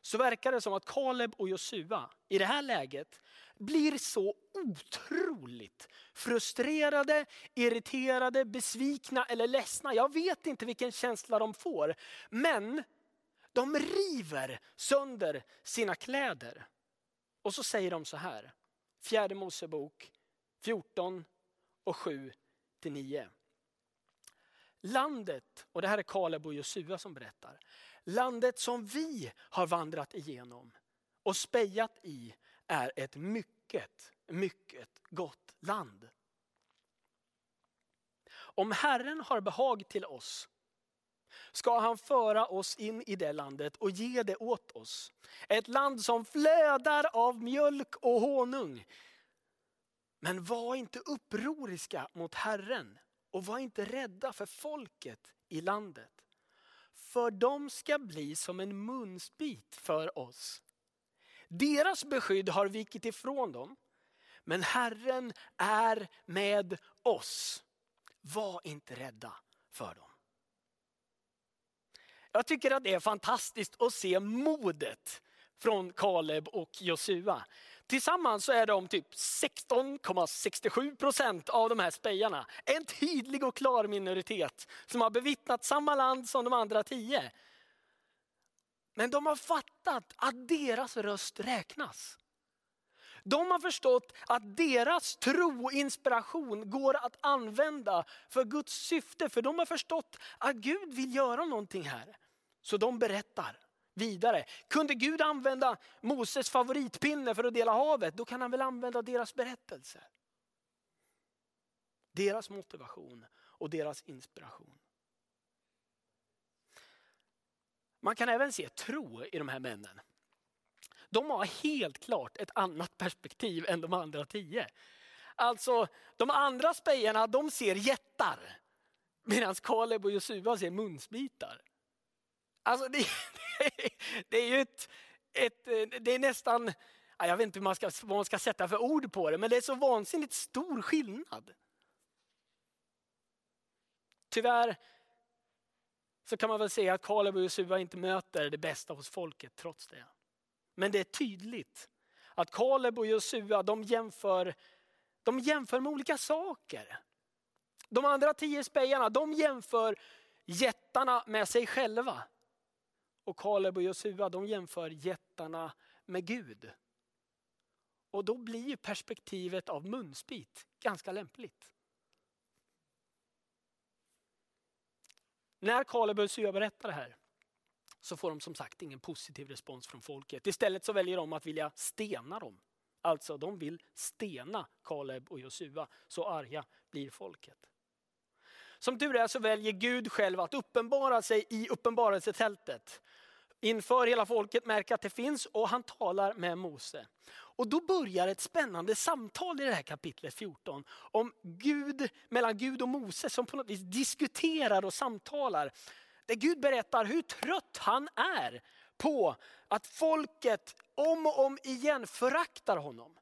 Så 0.02 0.18
verkar 0.18 0.52
det 0.52 0.62
som 0.62 0.74
att 0.74 0.86
Kaleb 0.86 1.34
och 1.38 1.50
Josua 1.50 2.10
i 2.30 2.38
det 2.38 2.46
här 2.46 2.62
läget 2.62 3.22
blir 3.60 3.98
så 3.98 4.36
otroligt 4.54 5.88
frustrerade, 6.14 7.26
irriterade, 7.56 8.46
besvikna 8.46 9.26
eller 9.26 9.48
ledsna. 9.48 9.94
Jag 9.94 10.14
vet 10.14 10.48
inte 10.48 10.66
vilken 10.66 10.92
känsla 10.92 11.40
de 11.40 11.54
får. 11.54 11.96
Men 12.30 12.84
de 13.54 13.76
river 13.76 14.60
sönder 14.76 15.44
sina 15.64 15.96
kläder. 15.96 16.68
Och 17.42 17.54
så 17.54 17.64
säger 17.64 17.92
de 17.92 18.06
så 18.06 18.18
här, 18.18 18.52
fjärde 19.02 19.36
Mosebok 19.36 20.12
14 20.64 21.26
och 21.84 21.96
7 21.96 22.32
till 22.80 22.92
9. 22.92 23.30
Landet, 24.82 25.66
och 25.72 25.82
det 25.82 25.88
här 25.88 25.98
är 25.98 26.04
Kaleb 26.04 26.46
och 26.46 26.54
Josua 26.54 26.98
som 26.98 27.14
berättar. 27.14 27.60
Landet 28.04 28.60
som 28.60 28.86
vi 28.86 29.32
har 29.38 29.68
vandrat 29.68 30.14
igenom 30.14 30.72
och 31.24 31.36
spejat 31.36 32.00
i 32.02 32.36
är 32.68 32.92
ett 32.96 33.16
mycket, 33.16 34.12
mycket 34.28 34.90
gott 35.10 35.56
land. 35.60 36.10
Om 38.36 38.72
Herren 38.72 39.22
har 39.22 39.42
behag 39.42 39.88
till 39.88 40.06
oss 40.06 40.50
ska 41.52 41.80
han 41.80 41.98
föra 41.98 42.46
oss 42.46 42.76
in 42.76 43.04
i 43.08 43.16
det 43.16 43.34
landet 43.34 43.78
och 43.78 43.92
ge 43.92 44.24
det 44.24 44.36
åt 44.36 44.72
oss. 44.72 45.12
Ett 45.50 45.68
land 45.68 46.02
som 46.02 46.26
flödar 46.26 47.06
av 47.14 47.44
mjölk 47.44 47.96
och 47.96 48.22
honung. 48.22 48.86
Men 50.20 50.44
var 50.44 50.76
inte 50.76 51.00
upproriska 51.00 52.08
mot 52.14 52.36
Herren 52.36 53.00
och 53.32 53.46
var 53.46 53.60
inte 53.60 53.86
rädda 53.86 54.34
för 54.34 54.46
folket 54.46 55.32
i 55.50 55.62
landet. 55.62 56.29
För 57.10 57.32
de 57.32 57.70
ska 57.70 58.00
bli 58.00 58.36
som 58.36 58.60
en 58.60 58.86
munsbit 58.86 59.76
för 59.76 60.20
oss. 60.20 60.62
Deras 61.48 62.06
beskydd 62.06 62.50
har 62.50 62.68
vikit 62.68 63.06
ifrån 63.06 63.52
dem, 63.52 63.76
men 64.44 64.64
Herren 64.64 65.34
är 65.58 66.08
med 66.26 66.78
oss. 67.04 67.64
Var 68.22 68.62
inte 68.64 68.96
rädda 68.96 69.34
för 69.72 69.96
dem. 69.96 70.10
Jag 72.32 72.48
tycker 72.48 72.72
att 72.72 72.84
det 72.84 72.94
är 72.94 73.00
fantastiskt 73.00 73.82
att 73.82 73.94
se 73.94 74.20
modet 74.20 75.22
från 75.58 75.94
Kaleb 75.94 76.48
och 76.48 76.82
Josua. 76.82 77.46
Tillsammans 77.90 78.46
så 78.46 78.52
är 78.52 78.66
de 78.66 78.88
typ 78.88 79.14
16,67 79.14 80.96
procent 80.96 81.50
av 81.50 81.70
de 81.70 81.80
här 81.80 81.92
spejarna. 81.92 82.46
En 82.66 82.86
tydlig 82.86 83.44
och 83.44 83.56
klar 83.56 83.88
minoritet 83.88 84.68
som 84.86 85.02
har 85.02 85.10
bevittnat 85.10 85.66
samma 85.66 85.96
land 85.96 86.30
som 86.30 86.44
de 86.44 86.54
andra 86.54 86.84
tio. 86.84 87.32
Men 88.96 89.12
de 89.12 89.26
har 89.26 89.36
fattat 89.36 90.14
att 90.16 90.48
deras 90.48 90.98
röst 90.98 91.40
räknas. 91.40 92.18
De 93.24 93.52
har 93.52 93.60
förstått 93.60 94.14
att 94.28 94.58
deras 94.58 95.16
tro 95.16 95.64
och 95.64 95.72
inspiration 95.72 96.70
går 96.70 96.96
att 96.96 97.18
använda 97.22 98.04
för 98.30 98.44
Guds 98.44 98.74
syfte. 98.74 99.30
För 99.30 99.42
de 99.42 99.60
har 99.60 99.66
förstått 99.66 100.18
att 100.38 100.56
Gud 100.56 100.94
vill 100.94 101.16
göra 101.16 101.46
någonting 101.46 101.84
här. 101.84 102.18
Så 102.62 102.78
de 102.78 103.00
berättar 103.00 103.69
vidare. 104.00 104.46
Kunde 104.68 104.94
Gud 104.94 105.22
använda 105.22 105.78
Moses 106.02 106.50
favoritpinne 106.50 107.36
för 107.36 107.44
att 107.44 107.54
dela 107.54 107.72
havet, 107.72 108.18
då 108.18 108.26
kan 108.26 108.42
han 108.42 108.52
väl 108.52 108.62
använda 108.62 109.02
deras 109.02 109.36
berättelse. 109.36 110.04
Deras 112.12 112.50
motivation 112.50 113.26
och 113.40 113.70
deras 113.70 114.02
inspiration. 114.02 114.80
Man 118.00 118.16
kan 118.16 118.30
även 118.30 118.54
se 118.54 118.70
tro 118.70 119.26
i 119.26 119.38
de 119.38 119.50
här 119.50 119.60
männen. 119.60 120.02
De 121.10 121.30
har 121.30 121.46
helt 121.64 122.00
klart 122.00 122.38
ett 122.38 122.52
annat 122.56 122.98
perspektiv 122.98 123.66
än 123.68 123.82
de 123.82 123.94
andra 123.94 124.26
tio. 124.26 124.68
Alltså 125.36 125.88
de 126.18 126.30
andra 126.30 126.74
spejarna 126.74 127.28
de 127.28 127.52
ser 127.52 127.76
jättar. 127.76 128.60
Medan 129.24 129.56
Kaleb 129.56 130.06
och 130.06 130.12
Josua 130.12 130.58
ser 130.58 130.72
munsbitar. 130.72 131.62
Alltså 132.64 132.88
det, 132.88 133.06
det 134.30 134.38
är 134.38 134.48
ju 134.48 134.62
ett, 134.62 134.90
ett, 135.34 135.68
eh, 135.68 136.00
det 136.02 136.12
är 136.12 136.20
nästan, 136.20 136.72
jag 137.18 137.38
vet 137.38 137.44
inte 137.44 137.60
hur 137.60 137.64
man 137.64 137.76
ska, 137.76 137.92
vad 138.04 138.16
man 138.16 138.26
ska 138.26 138.40
sätta 138.40 138.68
för 138.68 138.78
ord 138.78 139.14
på 139.14 139.30
det, 139.30 139.38
men 139.38 139.50
det 139.50 139.58
är 139.58 139.62
så 139.62 139.76
vansinnigt 139.76 140.34
stor 140.34 140.82
skillnad. 140.82 141.54
Tyvärr 144.30 144.76
så 146.26 146.38
kan 146.38 146.50
man 146.50 146.60
väl 146.60 146.70
säga 146.70 146.94
att 146.94 147.02
Kaleb 147.02 147.36
och 147.36 147.42
Josua 147.42 147.80
inte 147.80 147.98
möter 147.98 148.50
det 148.50 148.58
bästa 148.58 148.94
hos 148.94 149.10
folket 149.10 149.56
trots 149.56 149.88
det. 149.88 150.06
Men 150.76 150.92
det 150.92 151.00
är 151.00 151.04
tydligt 151.04 151.90
att 152.36 152.52
Kaleb 152.52 153.00
och 153.00 153.06
Josua 153.06 153.64
de 153.64 153.84
jämför, 153.84 154.56
de 155.24 155.40
jämför 155.40 155.80
med 155.80 155.92
olika 155.92 156.18
saker. 156.18 157.00
De 157.90 158.06
andra 158.06 158.34
tio 158.34 158.64
spejarna 158.64 159.10
de 159.10 159.34
jämför 159.34 160.00
jättarna 160.46 161.24
med 161.28 161.48
sig 161.48 161.68
själva. 161.68 162.24
Och 163.30 163.38
Kaleb 163.38 163.78
och 163.78 163.84
Josua 163.84 164.30
de 164.30 164.48
jämför 164.48 164.90
jättarna 164.90 165.74
med 166.06 166.26
Gud. 166.26 166.72
Och 168.12 168.26
då 168.26 168.38
blir 168.38 168.76
perspektivet 168.76 169.70
av 169.70 169.86
munsbit 169.86 170.68
ganska 170.80 171.12
lämpligt. 171.12 171.72
När 175.60 175.84
Kaleb 175.84 176.20
och 176.20 176.24
Josua 176.24 176.52
berättar 176.52 176.90
det 176.90 176.96
här 176.96 177.16
så 178.00 178.18
får 178.18 178.30
de 178.30 178.40
som 178.40 178.56
sagt 178.56 178.82
ingen 178.82 179.00
positiv 179.00 179.50
respons 179.50 179.88
från 179.88 180.02
folket. 180.02 180.48
Istället 180.48 180.86
så 180.86 180.94
väljer 180.94 181.18
de 181.18 181.34
att 181.34 181.46
vilja 181.46 181.72
stena 181.76 182.40
dem. 182.40 182.62
Alltså 183.02 183.38
de 183.38 183.60
vill 183.60 183.82
stena 183.94 184.68
Kaleb 184.84 185.32
och 185.32 185.40
Josua. 185.40 185.88
Så 186.08 186.28
arga 186.28 186.66
blir 186.90 187.10
folket. 187.10 187.66
Som 188.80 189.00
tur 189.00 189.16
är 189.16 189.28
så 189.28 189.40
väljer 189.40 189.72
Gud 189.72 190.12
själv 190.12 190.40
att 190.40 190.54
uppenbara 190.54 191.22
sig 191.22 191.46
i 191.50 191.70
uppenbarelsetältet. 191.70 193.02
Inför 193.62 194.08
hela 194.08 194.26
folket 194.26 194.66
märker 194.66 194.96
att 194.96 195.02
det 195.02 195.10
finns 195.10 195.46
och 195.46 195.70
han 195.70 195.84
talar 195.84 196.34
med 196.34 196.58
Mose. 196.58 197.08
Och 197.32 197.68
då 197.68 197.82
börjar 197.82 198.28
ett 198.28 198.42
spännande 198.42 198.96
samtal 198.96 199.62
i 199.62 199.66
det 199.66 199.74
här 199.74 199.82
kapitlet 199.82 200.34
14 200.34 200.84
om 200.90 201.34
Gud, 201.44 202.10
mellan 202.30 202.58
Gud 202.58 202.82
och 202.82 202.90
Mose 202.90 203.30
som 203.30 203.46
på 203.46 203.58
något 203.58 203.70
vis 203.70 203.80
diskuterar 203.80 204.86
och 204.86 204.94
samtalar. 204.94 205.72
Där 206.26 206.36
Gud 206.36 206.60
berättar 206.60 207.06
hur 207.06 207.22
trött 207.22 207.78
han 207.78 208.10
är 208.16 208.62
på 208.98 209.36
att 209.68 209.88
folket 209.88 210.76
om 210.96 211.26
och 211.26 211.46
om 211.46 211.58
igen 211.64 212.08
föraktar 212.08 212.78
honom. 212.78 213.16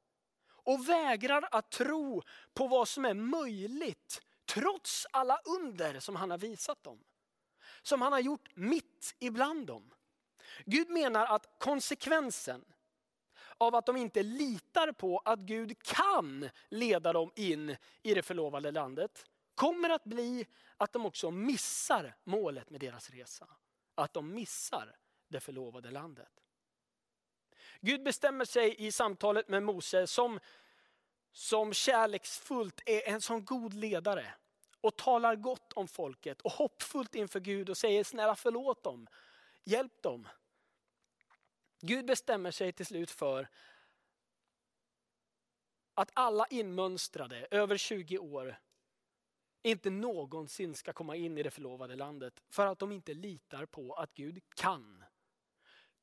Och 0.50 0.90
vägrar 0.90 1.48
att 1.52 1.72
tro 1.72 2.22
på 2.54 2.68
vad 2.68 2.88
som 2.88 3.06
är 3.06 3.14
möjligt 3.14 4.22
trots 4.48 5.08
alla 5.12 5.40
under 5.46 6.00
som 6.00 6.16
han 6.16 6.32
har 6.32 6.38
visat 6.38 6.84
dem. 6.84 7.04
Som 7.82 8.02
han 8.02 8.12
har 8.12 8.20
gjort 8.20 8.50
mitt 8.56 9.16
ibland 9.20 9.68
dem. 9.68 9.94
Gud 10.66 10.90
menar 10.90 11.26
att 11.26 11.60
konsekvensen 11.60 12.66
av 13.58 13.76
att 13.76 13.86
de 13.86 13.98
inte 13.98 14.24
litar 14.24 14.92
på 14.92 15.22
att 15.26 15.40
Gud 15.40 15.84
kan 15.84 16.50
leda 16.70 17.14
dem 17.14 17.32
in 17.36 17.76
i 18.04 18.14
det 18.14 18.24
förlovade 18.24 18.72
landet 18.72 19.26
kommer 19.56 19.90
att 19.90 20.04
bli 20.04 20.48
att 20.78 20.94
de 20.94 21.06
också 21.06 21.32
missar 21.32 22.16
målet 22.24 22.70
med 22.70 22.80
deras 22.80 23.10
resa. 23.10 23.48
Att 23.96 24.14
de 24.14 24.34
missar 24.34 24.96
det 25.28 25.40
förlovade 25.40 25.92
landet. 25.92 26.44
Gud 27.82 28.04
bestämmer 28.04 28.46
sig 28.46 28.86
i 28.88 28.92
samtalet 28.92 29.48
med 29.48 29.64
Mose 29.64 30.08
som, 30.08 30.40
som 31.38 31.74
kärleksfullt 31.74 32.82
är 32.86 33.08
en 33.08 33.22
sån 33.22 33.46
god 33.46 33.74
ledare 33.74 34.34
och 34.82 34.98
talar 34.98 35.36
gott 35.36 35.74
om 35.74 35.88
folket 35.88 36.42
och 36.42 36.52
hoppfullt 36.52 37.16
inför 37.16 37.40
Gud 37.40 37.70
och 37.70 37.78
säger 37.78 38.04
snälla 38.04 38.36
förlåt 38.36 38.84
dem, 38.84 39.08
hjälp 39.64 40.02
dem. 40.02 40.28
Gud 41.82 42.06
bestämmer 42.06 42.52
sig 42.52 42.72
till 42.72 42.86
slut 42.86 43.12
för 43.12 43.48
att 45.94 46.12
alla 46.14 46.46
inmönstrade 46.48 47.48
över 47.52 47.78
20 47.78 48.18
år 48.18 48.60
inte 49.64 49.90
någonsin 49.90 50.76
ska 50.76 50.94
komma 50.94 51.16
in 51.16 51.38
i 51.38 51.44
det 51.44 51.52
förlovade 51.52 51.96
landet 51.96 52.44
för 52.50 52.66
att 52.66 52.80
de 52.80 52.92
inte 52.92 53.14
litar 53.14 53.66
på 53.66 53.94
att 53.94 54.14
Gud 54.14 54.44
kan. 54.56 55.04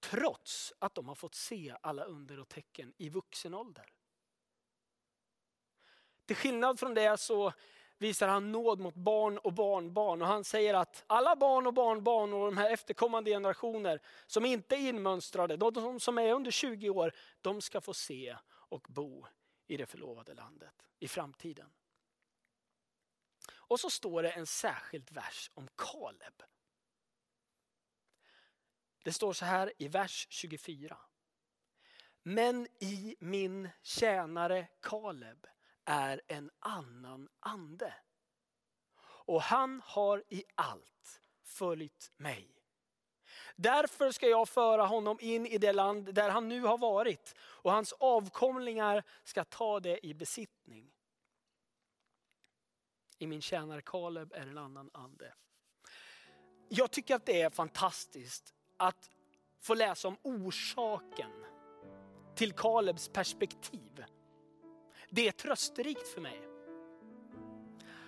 Trots 0.00 0.72
att 0.78 0.94
de 0.94 1.08
har 1.08 1.14
fått 1.14 1.34
se 1.34 1.76
alla 1.80 2.04
under 2.04 2.40
och 2.40 2.48
tecken 2.48 2.92
i 2.96 3.08
vuxen 3.08 3.54
ålder. 3.54 3.92
Till 6.26 6.36
skillnad 6.36 6.80
från 6.80 6.94
det 6.94 7.20
så 7.20 7.52
visar 7.98 8.28
han 8.28 8.52
nåd 8.52 8.80
mot 8.80 8.94
barn 8.94 9.38
och 9.38 9.52
barnbarn. 9.52 10.22
Och 10.22 10.28
han 10.28 10.44
säger 10.44 10.74
att 10.74 11.04
alla 11.06 11.36
barn 11.36 11.66
och 11.66 11.74
barnbarn 11.74 12.32
och 12.32 12.46
de 12.46 12.56
här 12.56 12.70
efterkommande 12.70 13.30
generationer 13.30 14.00
som 14.26 14.44
inte 14.44 14.74
är 14.74 14.88
inmönstrade, 14.88 15.56
de 15.56 16.00
som 16.00 16.18
är 16.18 16.32
under 16.32 16.50
20 16.50 16.90
år, 16.90 17.12
de 17.40 17.60
ska 17.60 17.80
få 17.80 17.94
se 17.94 18.36
och 18.46 18.86
bo 18.88 19.26
i 19.66 19.76
det 19.76 19.86
förlovade 19.86 20.34
landet 20.34 20.74
i 20.98 21.08
framtiden. 21.08 21.70
Och 23.52 23.80
så 23.80 23.90
står 23.90 24.22
det 24.22 24.30
en 24.30 24.46
särskild 24.46 25.12
vers 25.12 25.50
om 25.54 25.68
Kaleb. 25.76 26.42
Det 29.02 29.12
står 29.12 29.32
så 29.32 29.44
här 29.44 29.72
i 29.78 29.88
vers 29.88 30.26
24. 30.30 30.96
Men 32.22 32.66
i 32.80 33.16
min 33.18 33.68
tjänare 33.82 34.68
Kaleb 34.80 35.46
är 35.84 36.20
en 36.26 36.50
annan 36.58 37.28
ande. 37.40 37.94
Och 39.00 39.42
han 39.42 39.82
har 39.84 40.24
i 40.28 40.44
allt 40.54 41.20
följt 41.44 42.12
mig. 42.16 42.54
Därför 43.56 44.12
ska 44.12 44.28
jag 44.28 44.48
föra 44.48 44.86
honom 44.86 45.18
in 45.20 45.46
i 45.46 45.58
det 45.58 45.72
land 45.72 46.14
där 46.14 46.30
han 46.30 46.48
nu 46.48 46.60
har 46.60 46.78
varit 46.78 47.34
och 47.38 47.72
hans 47.72 47.92
avkomlingar 47.92 49.02
ska 49.24 49.44
ta 49.44 49.80
det 49.80 50.06
i 50.06 50.14
besittning. 50.14 50.90
I 53.18 53.26
min 53.26 53.42
tjänare 53.42 53.82
Kaleb 53.82 54.32
är 54.32 54.46
en 54.46 54.58
annan 54.58 54.90
ande. 54.94 55.34
Jag 56.68 56.90
tycker 56.90 57.14
att 57.14 57.26
det 57.26 57.42
är 57.42 57.50
fantastiskt 57.50 58.54
att 58.76 59.10
få 59.60 59.74
läsa 59.74 60.08
om 60.08 60.16
orsaken 60.22 61.30
till 62.34 62.52
Kalebs 62.52 63.08
perspektiv. 63.08 64.04
Det 65.10 65.28
är 65.28 65.32
trösterikt 65.32 66.08
för 66.08 66.20
mig. 66.20 66.40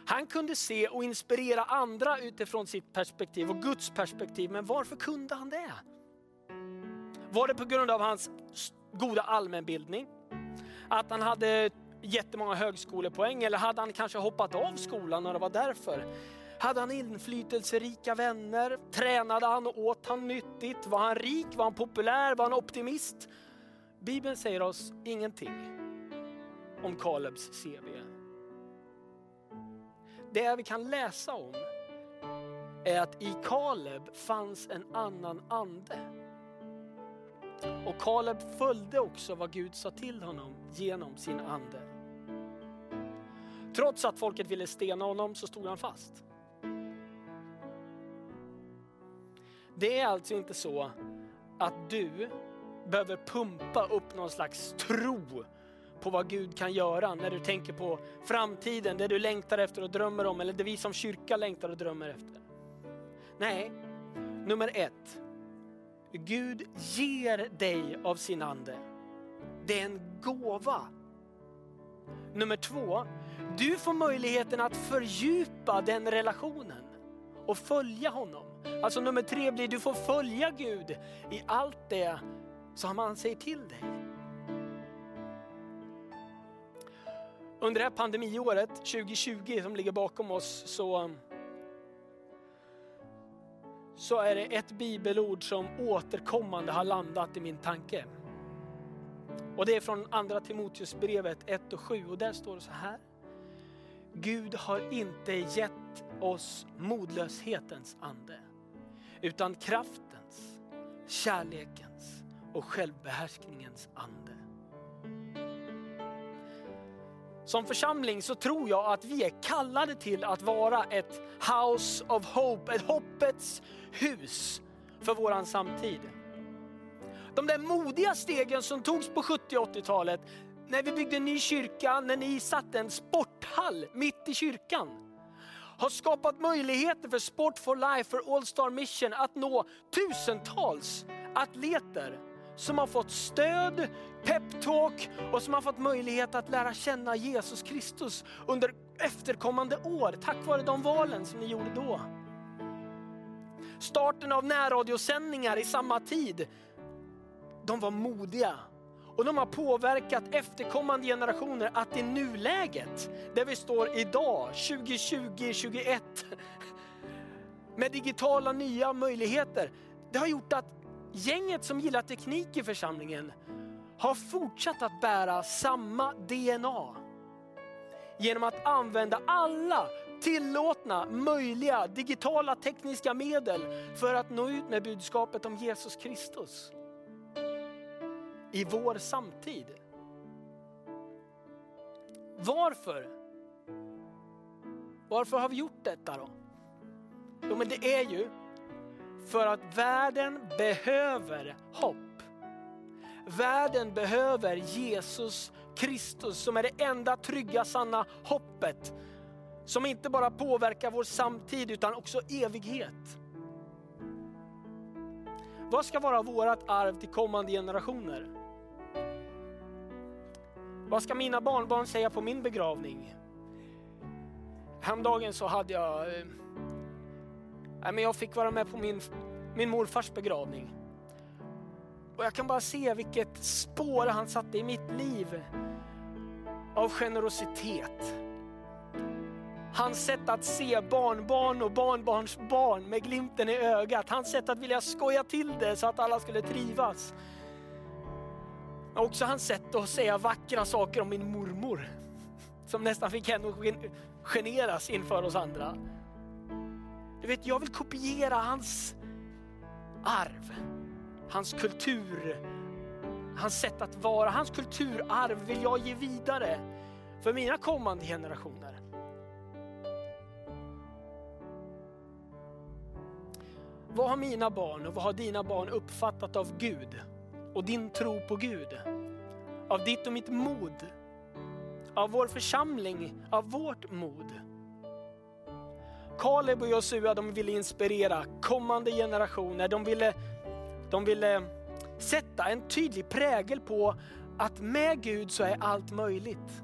Han 0.06 0.26
kunde 0.26 0.56
se 0.56 0.88
och 0.88 1.04
inspirera 1.04 1.62
andra 1.62 2.18
utifrån 2.18 2.66
sitt 2.66 2.92
perspektiv 2.92 3.50
och 3.50 3.62
Guds 3.62 3.90
perspektiv. 3.90 4.50
Men 4.50 4.64
varför 4.64 4.96
kunde 4.96 5.34
han 5.34 5.50
det? 5.50 5.72
Var 7.30 7.48
det 7.48 7.54
på 7.54 7.64
grund 7.64 7.90
av 7.90 8.00
hans 8.00 8.30
goda 8.92 9.22
allmänbildning? 9.22 10.06
Att 10.88 11.10
han 11.10 11.22
hade 11.22 11.70
jättemånga 12.02 12.54
högskolepoäng 12.54 13.42
eller 13.42 13.58
hade 13.58 13.80
han 13.80 13.92
kanske 13.92 14.18
hoppat 14.18 14.54
av 14.54 14.76
skolan 14.76 15.26
och 15.26 15.32
det 15.32 15.38
var 15.38 15.50
därför? 15.50 16.14
Hade 16.58 16.80
han 16.80 16.90
inflytelserika 16.90 18.14
vänner? 18.14 18.78
Tränade 18.90 19.46
han 19.46 19.66
och 19.66 19.78
åt 19.78 20.06
han 20.06 20.28
nyttigt? 20.28 20.86
Var 20.86 20.98
han 20.98 21.14
rik? 21.14 21.46
Var 21.54 21.64
han 21.64 21.74
populär? 21.74 22.34
Var 22.34 22.44
han 22.44 22.52
optimist? 22.52 23.28
Bibeln 24.00 24.36
säger 24.36 24.62
oss 24.62 24.92
ingenting 25.04 25.85
om 26.82 26.96
Kalebs 26.96 27.62
CV. 27.62 27.88
Det 30.32 30.56
vi 30.56 30.62
kan 30.62 30.90
läsa 30.90 31.34
om 31.34 31.54
är 32.84 33.00
att 33.00 33.22
i 33.22 33.34
Kaleb 33.44 34.14
fanns 34.14 34.68
en 34.70 34.94
annan 34.94 35.42
ande. 35.48 35.98
Och 37.86 37.98
Kaleb 37.98 38.36
följde 38.58 39.00
också 39.00 39.34
vad 39.34 39.52
Gud 39.52 39.74
sa 39.74 39.90
till 39.90 40.22
honom 40.22 40.54
genom 40.74 41.16
sin 41.16 41.40
ande. 41.40 41.80
Trots 43.76 44.04
att 44.04 44.18
folket 44.18 44.46
ville 44.50 44.66
stena 44.66 45.04
honom 45.04 45.34
så 45.34 45.46
stod 45.46 45.66
han 45.66 45.76
fast. 45.76 46.24
Det 49.74 49.98
är 49.98 50.06
alltså 50.06 50.34
inte 50.34 50.54
så 50.54 50.90
att 51.58 51.90
du 51.90 52.28
behöver 52.86 53.16
pumpa 53.16 53.86
upp 53.86 54.16
någon 54.16 54.30
slags 54.30 54.74
tro 54.78 55.44
på 56.00 56.10
vad 56.10 56.28
Gud 56.28 56.56
kan 56.56 56.72
göra 56.72 57.14
när 57.14 57.30
du 57.30 57.40
tänker 57.40 57.72
på 57.72 57.98
framtiden, 58.24 58.96
det 58.96 59.08
du 59.08 59.18
längtar 59.18 59.58
efter 59.58 59.82
och 59.82 59.90
drömmer 59.90 60.26
om 60.26 60.40
eller 60.40 60.52
det 60.52 60.64
vi 60.64 60.76
som 60.76 60.92
kyrka 60.92 61.36
längtar 61.36 61.68
och 61.68 61.76
drömmer 61.76 62.08
efter. 62.08 62.40
Nej, 63.38 63.72
nummer 64.46 64.70
ett. 64.74 65.18
Gud 66.12 66.68
ger 66.76 67.48
dig 67.58 67.98
av 68.04 68.16
sin 68.16 68.42
ande. 68.42 68.76
Det 69.66 69.80
är 69.80 69.84
en 69.84 70.00
gåva. 70.22 70.80
Nummer 72.34 72.56
två, 72.56 73.06
du 73.58 73.76
får 73.76 73.92
möjligheten 73.92 74.60
att 74.60 74.76
fördjupa 74.76 75.80
den 75.80 76.10
relationen 76.10 76.84
och 77.46 77.58
följa 77.58 78.10
honom. 78.10 78.44
Alltså 78.82 79.00
nummer 79.00 79.22
tre 79.22 79.50
blir 79.50 79.68
du 79.68 79.80
får 79.80 79.94
följa 79.94 80.50
Gud 80.50 80.90
i 81.30 81.42
allt 81.46 81.90
det 81.90 82.18
som 82.74 82.98
han 82.98 83.16
säger 83.16 83.36
till 83.36 83.68
dig. 83.68 84.05
Under 87.60 87.78
det 87.78 87.84
här 87.84 87.90
pandemiåret 87.90 88.76
2020 88.76 89.60
som 89.62 89.76
ligger 89.76 89.92
bakom 89.92 90.30
oss 90.30 90.62
så, 90.66 91.10
så 93.96 94.20
är 94.20 94.34
det 94.34 94.42
ett 94.42 94.72
bibelord 94.72 95.48
som 95.48 95.66
återkommande 95.80 96.72
har 96.72 96.84
landat 96.84 97.36
i 97.36 97.40
min 97.40 97.56
tanke. 97.56 98.04
Och 99.56 99.66
det 99.66 99.76
är 99.76 99.80
från 99.80 100.06
andra 100.10 100.40
Timoteusbrevet 100.40 101.38
1 101.46 101.72
och 101.72 101.80
7 101.80 102.06
och 102.06 102.18
där 102.18 102.32
står 102.32 102.54
det 102.54 102.60
så 102.60 102.72
här. 102.72 102.98
Gud 104.12 104.54
har 104.54 104.92
inte 104.92 105.32
gett 105.32 106.04
oss 106.20 106.66
modlöshetens 106.78 107.96
ande 108.00 108.40
utan 109.20 109.54
kraftens, 109.54 110.60
kärlekens 111.06 112.22
och 112.52 112.64
självbehärskningens 112.64 113.88
ande. 113.94 114.35
Som 117.46 117.66
församling 117.66 118.22
så 118.22 118.34
tror 118.34 118.68
jag 118.68 118.92
att 118.92 119.04
vi 119.04 119.24
är 119.24 119.42
kallade 119.42 119.94
till 119.94 120.24
att 120.24 120.42
vara 120.42 120.84
ett 120.84 121.20
house 121.40 122.04
of 122.08 122.24
hope, 122.24 122.74
ett 122.74 122.82
hoppets 122.82 123.62
hus 123.92 124.60
för 125.00 125.14
våran 125.14 125.46
samtid. 125.46 126.00
De 127.34 127.46
där 127.46 127.58
modiga 127.58 128.14
stegen 128.14 128.62
som 128.62 128.82
togs 128.82 129.08
på 129.08 129.22
70 129.22 129.56
80-talet, 129.56 130.20
när 130.68 130.82
vi 130.82 130.92
byggde 130.92 131.16
en 131.16 131.24
ny 131.24 131.38
kyrka, 131.38 132.00
när 132.00 132.16
ni 132.16 132.40
satte 132.40 132.78
en 132.78 132.90
sporthall 132.90 133.86
mitt 133.94 134.28
i 134.28 134.34
kyrkan, 134.34 134.88
har 135.78 135.88
skapat 135.88 136.40
möjligheter 136.40 137.08
för 137.08 137.18
Sport 137.18 137.58
for 137.58 137.76
Life, 137.76 138.10
för 138.10 138.36
All 138.36 138.46
Star 138.46 138.70
Mission 138.70 139.12
att 139.12 139.34
nå 139.34 139.64
tusentals 139.94 141.06
atleter 141.34 142.18
som 142.56 142.78
har 142.78 142.86
fått 142.86 143.10
stöd, 143.10 143.88
peptalk 144.24 145.10
och 145.32 145.42
som 145.42 145.54
har 145.54 145.60
fått 145.60 145.78
möjlighet 145.78 146.34
att 146.34 146.50
lära 146.50 146.74
känna 146.74 147.16
Jesus 147.16 147.62
Kristus 147.62 148.24
under 148.46 148.74
efterkommande 148.98 149.76
år 149.76 150.18
tack 150.20 150.36
vare 150.46 150.62
de 150.62 150.82
valen 150.82 151.26
som 151.26 151.40
ni 151.40 151.46
gjorde 151.46 151.70
då. 151.74 152.00
Starten 153.78 154.32
av 154.32 154.44
närradiosändningar 154.44 155.56
i 155.56 155.64
samma 155.64 156.00
tid, 156.00 156.48
de 157.64 157.80
var 157.80 157.90
modiga 157.90 158.54
och 159.16 159.24
de 159.24 159.38
har 159.38 159.46
påverkat 159.46 160.24
efterkommande 160.30 161.06
generationer 161.06 161.70
att 161.74 161.96
i 161.96 162.02
nuläget, 162.02 163.10
där 163.34 163.44
vi 163.44 163.56
står 163.56 163.98
idag, 163.98 164.50
2020-2021, 164.52 166.00
med 167.76 167.92
digitala 167.92 168.52
nya 168.52 168.92
möjligheter, 168.92 169.70
det 170.12 170.18
har 170.18 170.26
gjort 170.26 170.52
att 170.52 170.64
gänget 171.16 171.64
som 171.64 171.80
gillar 171.80 172.02
teknik 172.02 172.56
i 172.56 172.62
församlingen 172.62 173.32
har 173.98 174.14
fortsatt 174.14 174.82
att 174.82 175.00
bära 175.00 175.42
samma 175.42 176.12
DNA. 176.14 176.96
Genom 178.18 178.42
att 178.42 178.66
använda 178.66 179.20
alla 179.26 179.86
tillåtna, 180.20 181.06
möjliga 181.10 181.86
digitala 181.86 182.56
tekniska 182.56 183.14
medel 183.14 183.60
för 183.96 184.14
att 184.14 184.30
nå 184.30 184.48
ut 184.48 184.68
med 184.70 184.82
budskapet 184.82 185.46
om 185.46 185.56
Jesus 185.56 185.96
Kristus. 185.96 186.72
I 188.52 188.64
vår 188.64 188.98
samtid. 188.98 189.66
Varför? 192.38 193.08
Varför 195.08 195.38
har 195.38 195.48
vi 195.48 195.56
gjort 195.56 195.84
detta 195.84 196.16
då? 196.16 196.28
Jo 197.42 197.56
men 197.56 197.68
det 197.68 197.94
är 197.94 198.10
ju 198.10 198.28
för 199.26 199.46
att 199.46 199.78
världen 199.78 200.40
behöver 200.58 201.56
hopp. 201.72 201.96
Världen 203.26 203.94
behöver 203.94 204.56
Jesus 204.56 205.52
Kristus 205.76 206.38
som 206.38 206.56
är 206.56 206.62
det 206.62 206.84
enda 206.84 207.16
trygga 207.16 207.64
sanna 207.64 208.06
hoppet. 208.24 208.92
Som 209.64 209.86
inte 209.86 210.10
bara 210.10 210.30
påverkar 210.30 210.90
vår 210.90 211.04
samtid 211.04 211.70
utan 211.70 211.94
också 211.94 212.20
evighet. 212.28 213.18
Vad 215.70 215.84
ska 215.84 216.00
vara 216.00 216.22
vårt 216.22 216.62
arv 216.66 216.94
till 217.00 217.08
kommande 217.08 217.52
generationer? 217.52 218.26
Vad 220.88 221.02
ska 221.02 221.14
mina 221.14 221.40
barnbarn 221.40 221.86
säga 221.86 222.10
på 222.10 222.20
min 222.20 222.42
begravning? 222.42 223.14
Häromdagen 224.80 225.32
så 225.32 225.46
hade 225.46 225.72
jag 225.72 226.18
eh, 226.18 226.24
Nej, 227.86 227.92
men 227.92 228.04
jag 228.04 228.16
fick 228.16 228.36
vara 228.36 228.50
med 228.50 228.70
på 228.70 228.76
min, 228.76 229.00
min 229.54 229.68
morfars 229.68 230.12
begravning. 230.14 230.74
Och 232.16 232.24
jag 232.24 232.32
kan 232.32 232.46
bara 232.46 232.60
se 232.60 232.94
vilket 232.94 233.44
spår 233.44 234.06
han 234.06 234.28
satte 234.28 234.58
i 234.58 234.62
mitt 234.62 234.90
liv 234.98 235.42
av 236.74 236.90
generositet. 236.90 238.14
Hans 239.74 240.04
sätt 240.04 240.28
att 240.28 240.44
se 240.44 240.80
barnbarn 240.80 241.62
och 241.62 241.70
barnbarnsbarn 241.70 242.82
med 242.82 243.02
glimten 243.02 243.48
i 243.48 243.56
ögat. 243.56 244.10
Hans 244.10 244.30
sätt 244.30 244.48
att 244.48 244.58
vilja 244.58 244.80
skoja 244.80 245.24
till 245.24 245.52
det 245.60 245.76
så 245.76 245.86
att 245.86 245.98
alla 245.98 246.20
skulle 246.20 246.42
trivas. 246.42 247.14
Också 248.94 249.24
hans 249.24 249.46
sätt 249.46 249.74
att 249.74 249.88
säga 249.88 250.18
vackra 250.18 250.64
saker 250.64 251.00
om 251.00 251.08
min 251.08 251.30
mormor. 251.30 251.88
Som 252.66 252.84
nästan 252.84 253.10
fick 253.10 253.28
henne 253.28 253.48
att 253.48 253.56
generas 254.22 254.90
inför 254.90 255.22
oss 255.22 255.36
andra. 255.36 255.74
Du 257.20 257.28
vet, 257.28 257.46
jag 257.46 257.60
vill 257.60 257.68
kopiera 257.68 258.34
hans 258.34 258.94
arv, 260.04 260.54
hans 261.28 261.52
kultur, 261.52 262.36
hans 263.36 263.60
sätt 263.60 263.82
att 263.82 263.96
vara, 263.96 264.30
hans 264.30 264.50
kulturarv 264.50 265.46
vill 265.46 265.62
jag 265.62 265.78
ge 265.78 265.94
vidare 265.94 266.58
för 267.22 267.32
mina 267.32 267.58
kommande 267.58 268.04
generationer. 268.04 268.80
Vad 273.88 274.08
har 274.08 274.16
mina 274.16 274.50
barn 274.50 274.86
och 274.86 274.94
vad 274.94 275.04
har 275.04 275.12
dina 275.12 275.42
barn 275.42 275.68
uppfattat 275.68 276.36
av 276.36 276.58
Gud 276.58 277.00
och 277.54 277.64
din 277.64 277.90
tro 277.90 278.20
på 278.28 278.36
Gud? 278.36 278.78
Av 279.68 279.84
ditt 279.84 280.06
och 280.06 280.12
mitt 280.12 280.28
mod? 280.28 280.86
Av 281.94 282.10
vår 282.10 282.26
församling, 282.26 283.26
av 283.30 283.50
vårt 283.50 283.90
mod? 283.90 284.45
Kaleb 286.18 286.62
och 286.62 286.68
Josua 286.68 287.14
de 287.14 287.32
ville 287.32 287.52
inspirera 287.52 288.24
kommande 288.42 288.90
generationer. 288.90 289.68
De 289.68 289.84
ville, 289.84 290.14
de 290.90 291.04
ville 291.04 291.42
sätta 291.98 292.44
en 292.44 292.68
tydlig 292.68 293.08
prägel 293.08 293.60
på 293.60 293.94
att 294.38 294.60
med 294.60 295.02
Gud 295.02 295.30
så 295.30 295.44
är 295.44 295.56
allt 295.60 295.92
möjligt. 295.92 296.62